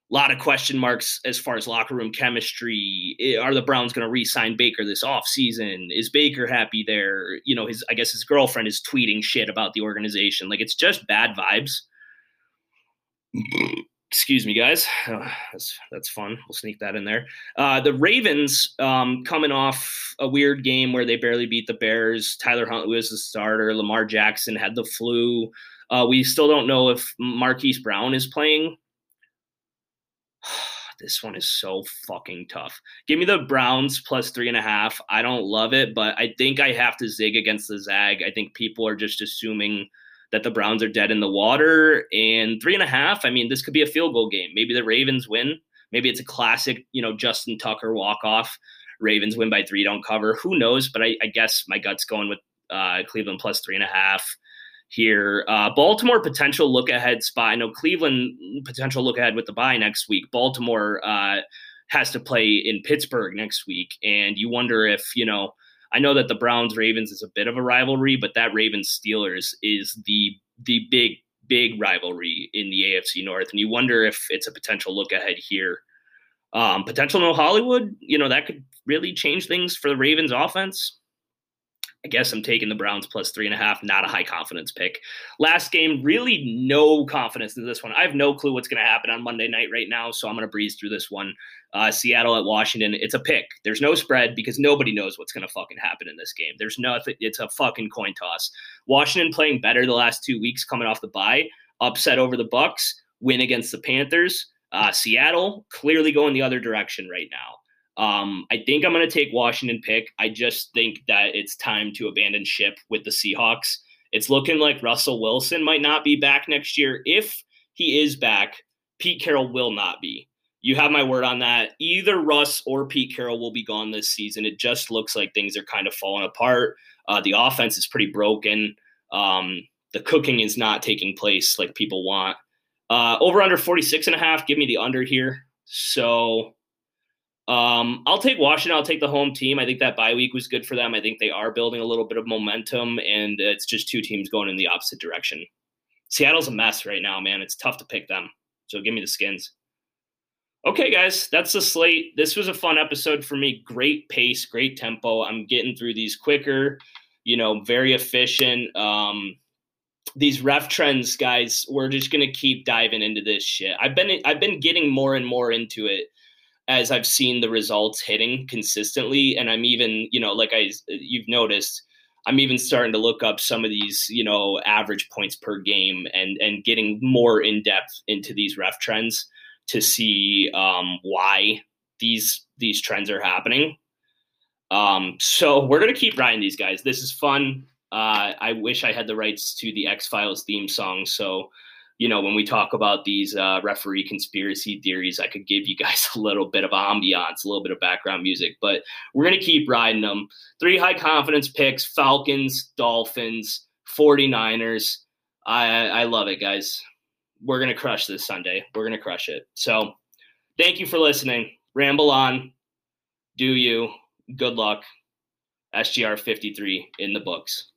a 0.09 0.13
lot 0.13 0.31
of 0.31 0.39
question 0.39 0.77
marks 0.77 1.19
as 1.25 1.37
far 1.37 1.57
as 1.57 1.67
locker 1.67 1.95
room 1.95 2.11
chemistry. 2.11 3.37
Are 3.41 3.53
the 3.53 3.61
Browns 3.61 3.91
going 3.91 4.05
to 4.05 4.11
re-sign 4.11 4.55
Baker 4.55 4.85
this 4.85 5.03
offseason? 5.03 5.87
Is 5.89 6.09
Baker 6.09 6.47
happy 6.47 6.83
there? 6.87 7.39
You 7.43 7.55
know, 7.55 7.67
his 7.67 7.83
I 7.89 7.93
guess 7.93 8.11
his 8.11 8.23
girlfriend 8.23 8.67
is 8.67 8.81
tweeting 8.81 9.23
shit 9.23 9.49
about 9.49 9.73
the 9.73 9.81
organization. 9.81 10.47
Like 10.49 10.61
it's 10.61 10.75
just 10.75 11.07
bad 11.07 11.35
vibes. 11.35 11.71
Excuse 14.09 14.45
me, 14.45 14.53
guys. 14.53 14.87
Oh, 15.09 15.29
that's 15.51 15.77
that's 15.91 16.07
fun. 16.07 16.37
We'll 16.47 16.53
sneak 16.53 16.79
that 16.79 16.95
in 16.95 17.03
there. 17.03 17.25
Uh, 17.57 17.81
the 17.81 17.93
Ravens 17.93 18.73
um, 18.79 19.25
coming 19.25 19.51
off 19.51 20.15
a 20.19 20.27
weird 20.27 20.63
game 20.63 20.93
where 20.93 21.03
they 21.03 21.17
barely 21.17 21.45
beat 21.45 21.67
the 21.67 21.73
Bears. 21.73 22.37
Tyler 22.37 22.65
Huntley 22.65 22.95
was 22.95 23.09
the 23.09 23.17
starter. 23.17 23.75
Lamar 23.75 24.05
Jackson 24.05 24.55
had 24.55 24.75
the 24.75 24.85
flu. 24.85 25.51
Uh, 25.89 26.05
we 26.07 26.23
still 26.23 26.47
don't 26.47 26.67
know 26.67 26.87
if 26.89 27.13
Marquise 27.19 27.79
Brown 27.79 28.13
is 28.13 28.27
playing 28.27 28.77
this 30.99 31.21
one 31.21 31.35
is 31.35 31.49
so 31.49 31.83
fucking 32.07 32.47
tough. 32.49 32.79
Give 33.07 33.19
me 33.19 33.25
the 33.25 33.39
Browns 33.39 34.01
plus 34.01 34.31
three 34.31 34.47
and 34.47 34.57
a 34.57 34.61
half. 34.61 34.99
I 35.09 35.21
don't 35.21 35.43
love 35.43 35.73
it, 35.73 35.93
but 35.93 36.17
I 36.17 36.33
think 36.37 36.59
I 36.59 36.71
have 36.71 36.97
to 36.97 37.09
zig 37.09 37.35
against 37.35 37.67
the 37.67 37.79
Zag. 37.79 38.23
I 38.25 38.31
think 38.31 38.53
people 38.53 38.87
are 38.87 38.95
just 38.95 39.21
assuming 39.21 39.89
that 40.31 40.43
the 40.43 40.51
Browns 40.51 40.83
are 40.83 40.89
dead 40.89 41.11
in 41.11 41.19
the 41.19 41.29
water. 41.29 42.05
And 42.11 42.61
three 42.61 42.73
and 42.73 42.83
a 42.83 42.87
half, 42.87 43.25
I 43.25 43.29
mean, 43.29 43.49
this 43.49 43.61
could 43.61 43.73
be 43.73 43.81
a 43.81 43.87
field 43.87 44.13
goal 44.13 44.29
game. 44.29 44.49
Maybe 44.53 44.73
the 44.73 44.83
Ravens 44.83 45.27
win. 45.27 45.59
Maybe 45.91 46.09
it's 46.09 46.19
a 46.19 46.25
classic, 46.25 46.85
you 46.91 47.01
know, 47.01 47.15
Justin 47.15 47.57
Tucker 47.57 47.93
walk 47.93 48.19
off. 48.23 48.57
Ravens 48.99 49.37
win 49.37 49.49
by 49.49 49.63
three, 49.63 49.83
don't 49.83 50.03
cover. 50.03 50.37
Who 50.41 50.57
knows? 50.57 50.89
But 50.89 51.03
I, 51.03 51.15
I 51.21 51.27
guess 51.27 51.63
my 51.67 51.77
gut's 51.77 52.03
going 52.03 52.29
with 52.29 52.39
uh, 52.69 53.03
Cleveland 53.07 53.39
plus 53.39 53.61
three 53.61 53.75
and 53.75 53.83
a 53.83 53.87
half 53.87 54.25
here. 54.89 55.45
Uh, 55.47 55.69
Baltimore 55.75 56.21
potential 56.21 56.71
look 56.71 56.89
ahead 56.89 57.23
spot. 57.23 57.49
I 57.49 57.55
know 57.55 57.71
Cleveland 57.71 58.37
potential 58.65 59.03
look 59.03 59.17
ahead 59.17 59.35
with 59.35 59.45
the 59.45 59.53
bye 59.53 59.77
next 59.77 60.07
week. 60.09 60.25
Baltimore 60.31 61.01
uh, 61.05 61.41
has 61.89 62.11
to 62.11 62.19
play 62.19 62.49
in 62.53 62.81
Pittsburgh 62.83 63.35
next 63.35 63.65
week, 63.67 63.91
and 64.03 64.37
you 64.37 64.49
wonder 64.49 64.85
if 64.85 65.15
you 65.15 65.25
know. 65.25 65.53
I 65.93 65.99
know 65.99 66.13
that 66.15 66.27
the 66.27 66.35
Browns 66.35 66.75
Ravens 66.75 67.13
is 67.13 67.23
a 67.23 67.31
bit 67.33 67.47
of 67.47 67.55
a 67.55 67.61
rivalry, 67.61 68.17
but 68.17 68.33
that 68.35 68.53
Ravens 68.53 68.99
Steelers 68.99 69.53
is 69.63 69.97
the 70.05 70.35
the 70.63 70.85
big 70.91 71.13
big 71.47 71.79
rivalry 71.79 72.49
in 72.53 72.69
the 72.69 72.83
AFC 72.83 73.23
North, 73.23 73.47
and 73.51 73.59
you 73.59 73.69
wonder 73.69 74.03
if 74.03 74.25
it's 74.29 74.47
a 74.47 74.51
potential 74.51 74.95
look 74.95 75.13
ahead 75.13 75.37
here. 75.37 75.79
Um, 76.53 76.83
potential 76.83 77.21
no 77.21 77.33
Hollywood, 77.33 77.95
you 77.99 78.17
know 78.17 78.29
that 78.29 78.45
could 78.45 78.63
really 78.85 79.13
change 79.13 79.47
things 79.47 79.75
for 79.75 79.89
the 79.89 79.97
Ravens 79.97 80.31
offense. 80.31 80.97
I 82.07 82.09
guess 82.09 82.31
I'm 82.31 82.41
taking 82.41 82.69
the 82.69 82.75
Browns 82.75 83.05
plus 83.05 83.31
three 83.31 83.47
and 83.47 83.53
a 83.53 83.57
half. 83.57 83.83
Not 83.83 84.05
a 84.05 84.07
high 84.07 84.23
confidence 84.23 84.71
pick. 84.71 85.01
Last 85.39 85.73
game, 85.73 86.01
really 86.01 86.55
no 86.57 87.05
confidence 87.05 87.57
in 87.57 87.65
this 87.65 87.83
one. 87.83 87.91
I 87.91 88.03
have 88.03 88.15
no 88.15 88.33
clue 88.33 88.53
what's 88.53 88.69
going 88.69 88.81
to 88.81 88.89
happen 88.89 89.09
on 89.09 89.25
Monday 89.25 89.49
night 89.49 89.67
right 89.73 89.89
now, 89.89 90.11
so 90.11 90.29
I'm 90.29 90.35
going 90.35 90.47
to 90.47 90.49
breeze 90.49 90.77
through 90.79 90.87
this 90.87 91.11
one. 91.11 91.33
Uh, 91.73 91.91
Seattle 91.91 92.37
at 92.37 92.45
Washington. 92.45 92.93
It's 92.93 93.13
a 93.13 93.19
pick. 93.19 93.43
There's 93.65 93.81
no 93.81 93.93
spread 93.93 94.35
because 94.35 94.57
nobody 94.57 94.95
knows 94.95 95.19
what's 95.19 95.33
going 95.33 95.45
to 95.45 95.51
fucking 95.51 95.79
happen 95.81 96.07
in 96.07 96.15
this 96.15 96.31
game. 96.31 96.53
There's 96.57 96.79
nothing. 96.79 97.15
It's 97.19 97.39
a 97.39 97.49
fucking 97.49 97.89
coin 97.89 98.13
toss. 98.13 98.49
Washington 98.85 99.33
playing 99.33 99.59
better 99.59 99.85
the 99.85 99.91
last 99.91 100.23
two 100.23 100.39
weeks 100.39 100.63
coming 100.63 100.87
off 100.87 101.01
the 101.01 101.09
bye. 101.09 101.49
Upset 101.81 102.19
over 102.19 102.37
the 102.37 102.47
Bucks. 102.49 103.01
Win 103.19 103.41
against 103.41 103.73
the 103.73 103.79
Panthers. 103.79 104.45
Uh, 104.71 104.93
Seattle 104.93 105.65
clearly 105.73 106.13
going 106.13 106.33
the 106.33 106.41
other 106.41 106.61
direction 106.61 107.09
right 107.09 107.27
now. 107.31 107.57
Um, 107.97 108.45
I 108.51 108.63
think 108.65 108.85
I'm 108.85 108.93
going 108.93 109.07
to 109.07 109.11
take 109.11 109.33
Washington 109.33 109.81
pick. 109.83 110.11
I 110.19 110.29
just 110.29 110.71
think 110.73 111.01
that 111.07 111.31
it's 111.33 111.55
time 111.55 111.91
to 111.95 112.07
abandon 112.07 112.45
ship 112.45 112.77
with 112.89 113.03
the 113.03 113.09
Seahawks. 113.09 113.77
It's 114.11 114.29
looking 114.29 114.59
like 114.59 114.83
Russell 114.83 115.21
Wilson 115.21 115.63
might 115.63 115.81
not 115.81 116.03
be 116.03 116.15
back 116.15 116.45
next 116.47 116.77
year. 116.77 117.01
If 117.05 117.43
he 117.73 117.99
is 117.99 118.15
back, 118.15 118.57
Pete 118.99 119.21
Carroll 119.21 119.51
will 119.51 119.71
not 119.71 119.99
be. 120.01 120.29
You 120.61 120.75
have 120.75 120.91
my 120.91 121.03
word 121.03 121.23
on 121.23 121.39
that. 121.39 121.71
Either 121.79 122.19
Russ 122.19 122.61
or 122.65 122.87
Pete 122.87 123.15
Carroll 123.15 123.39
will 123.39 123.51
be 123.51 123.63
gone 123.63 123.91
this 123.91 124.09
season. 124.09 124.45
It 124.45 124.59
just 124.59 124.91
looks 124.91 125.15
like 125.15 125.33
things 125.33 125.55
are 125.55 125.63
kind 125.63 125.87
of 125.87 125.93
falling 125.93 126.25
apart. 126.25 126.75
Uh, 127.07 127.21
the 127.21 127.33
offense 127.37 127.77
is 127.77 127.87
pretty 127.87 128.11
broken. 128.11 128.75
Um, 129.11 129.61
the 129.93 130.01
cooking 130.01 130.39
is 130.39 130.57
not 130.57 130.81
taking 130.81 131.15
place 131.15 131.57
like 131.57 131.75
people 131.75 132.05
want. 132.05 132.37
Uh, 132.89 133.17
over 133.21 133.41
under 133.41 133.57
46 133.57 134.07
and 134.07 134.15
a 134.15 134.19
half. 134.19 134.47
Give 134.47 134.57
me 134.57 134.65
the 134.65 134.77
under 134.77 135.03
here. 135.03 135.45
So 135.65 136.55
um, 137.47 138.03
I'll 138.05 138.17
take 138.17 138.37
Washington. 138.37 138.77
I'll 138.77 138.83
take 138.83 138.99
the 138.99 139.07
home 139.07 139.33
team. 139.33 139.57
I 139.57 139.65
think 139.65 139.79
that 139.79 139.95
bye 139.95 140.13
week 140.13 140.33
was 140.33 140.47
good 140.47 140.65
for 140.65 140.75
them. 140.75 140.93
I 140.93 140.99
think 141.01 141.19
they 141.19 141.29
are 141.29 141.51
building 141.51 141.79
a 141.79 141.85
little 141.85 142.05
bit 142.05 142.17
of 142.17 142.27
momentum, 142.27 142.99
and 142.99 143.39
it's 143.39 143.65
just 143.65 143.87
two 143.87 144.01
teams 144.01 144.29
going 144.29 144.49
in 144.49 144.57
the 144.57 144.67
opposite 144.67 144.99
direction. 144.99 145.45
Seattle's 146.09 146.49
a 146.49 146.51
mess 146.51 146.85
right 146.85 147.01
now, 147.01 147.19
man. 147.21 147.41
It's 147.41 147.55
tough 147.55 147.77
to 147.77 147.85
pick 147.85 148.07
them. 148.07 148.29
So 148.67 148.81
give 148.81 148.93
me 148.93 149.01
the 149.01 149.07
skins. 149.07 149.53
Okay, 150.65 150.91
guys, 150.91 151.29
that's 151.31 151.53
the 151.53 151.61
slate. 151.61 152.17
This 152.17 152.35
was 152.35 152.49
a 152.49 152.53
fun 152.53 152.77
episode 152.77 153.23
for 153.23 153.37
me. 153.37 153.63
Great 153.65 154.09
pace, 154.09 154.45
great 154.45 154.75
tempo. 154.75 155.23
I'm 155.23 155.45
getting 155.45 155.75
through 155.75 155.93
these 155.93 156.17
quicker, 156.17 156.79
you 157.23 157.37
know, 157.37 157.61
very 157.61 157.93
efficient. 157.93 158.75
Um, 158.75 159.37
these 160.17 160.41
ref 160.41 160.67
trends, 160.67 161.15
guys, 161.15 161.65
we're 161.69 161.87
just 161.87 162.11
gonna 162.11 162.31
keep 162.31 162.65
diving 162.65 163.01
into 163.01 163.21
this 163.21 163.43
shit. 163.43 163.77
I've 163.79 163.95
been 163.95 164.19
I've 164.25 164.41
been 164.41 164.59
getting 164.59 164.89
more 164.89 165.15
and 165.15 165.25
more 165.25 165.53
into 165.53 165.85
it 165.85 166.07
as 166.67 166.91
I've 166.91 167.05
seen 167.05 167.41
the 167.41 167.49
results 167.49 168.01
hitting 168.01 168.47
consistently, 168.47 169.37
and 169.37 169.49
I'm 169.49 169.65
even, 169.65 170.07
you 170.11 170.19
know, 170.19 170.33
like 170.33 170.51
I 170.53 170.71
you've 170.87 171.27
noticed, 171.27 171.81
I'm 172.25 172.39
even 172.39 172.57
starting 172.57 172.91
to 172.93 172.97
look 172.99 173.23
up 173.23 173.39
some 173.39 173.63
of 173.63 173.71
these, 173.71 174.07
you 174.09 174.23
know, 174.23 174.59
average 174.65 175.09
points 175.09 175.35
per 175.35 175.59
game 175.59 176.07
and 176.13 176.37
and 176.41 176.63
getting 176.63 176.99
more 177.01 177.41
in 177.41 177.63
depth 177.63 178.01
into 178.07 178.33
these 178.33 178.57
ref 178.57 178.79
trends 178.79 179.25
to 179.67 179.81
see 179.81 180.49
um, 180.53 180.99
why 181.03 181.61
these 181.99 182.45
these 182.57 182.81
trends 182.81 183.09
are 183.09 183.21
happening. 183.21 183.77
Um, 184.71 185.15
so 185.19 185.65
we're 185.65 185.79
gonna 185.79 185.93
keep 185.93 186.17
riding 186.17 186.41
these 186.41 186.57
guys. 186.57 186.81
This 186.83 186.99
is 186.99 187.11
fun. 187.11 187.65
Uh, 187.91 188.33
I 188.39 188.51
wish 188.53 188.83
I 188.83 188.91
had 188.91 189.07
the 189.07 189.15
rights 189.15 189.55
to 189.55 189.71
the 189.71 189.87
X 189.87 190.07
Files 190.07 190.43
theme 190.43 190.67
song. 190.67 191.05
So, 191.05 191.49
you 191.97 192.07
know, 192.07 192.21
when 192.21 192.35
we 192.35 192.43
talk 192.43 192.73
about 192.73 193.05
these 193.05 193.35
uh, 193.35 193.59
referee 193.63 194.07
conspiracy 194.07 194.79
theories, 194.83 195.19
I 195.19 195.27
could 195.27 195.47
give 195.47 195.67
you 195.67 195.75
guys 195.75 196.07
a 196.15 196.19
little 196.19 196.45
bit 196.45 196.63
of 196.63 196.71
ambiance, 196.71 197.43
a 197.43 197.47
little 197.47 197.63
bit 197.63 197.71
of 197.71 197.79
background 197.79 198.23
music. 198.23 198.57
But 198.61 198.83
we're 199.13 199.23
gonna 199.23 199.37
keep 199.37 199.69
riding 199.69 200.01
them. 200.01 200.27
Three 200.59 200.77
high 200.77 200.93
confidence 200.93 201.47
picks: 201.47 201.85
Falcons, 201.85 202.71
Dolphins, 202.77 203.67
49ers. 203.97 204.97
I 205.45 205.87
I 205.87 206.03
love 206.03 206.27
it, 206.27 206.39
guys. 206.39 206.81
We're 207.41 207.59
gonna 207.59 207.75
crush 207.75 208.05
this 208.05 208.25
Sunday. 208.25 208.65
We're 208.75 208.85
gonna 208.85 208.97
crush 208.97 209.29
it. 209.29 209.47
So, 209.55 209.93
thank 210.57 210.79
you 210.79 210.85
for 210.85 210.99
listening. 210.99 211.51
Ramble 211.73 212.11
on. 212.11 212.51
Do 213.37 213.45
you? 213.45 213.89
Good 214.35 214.55
luck. 214.55 214.83
SGR 215.75 216.19
53 216.19 216.89
in 216.99 217.13
the 217.13 217.19
books. 217.19 217.71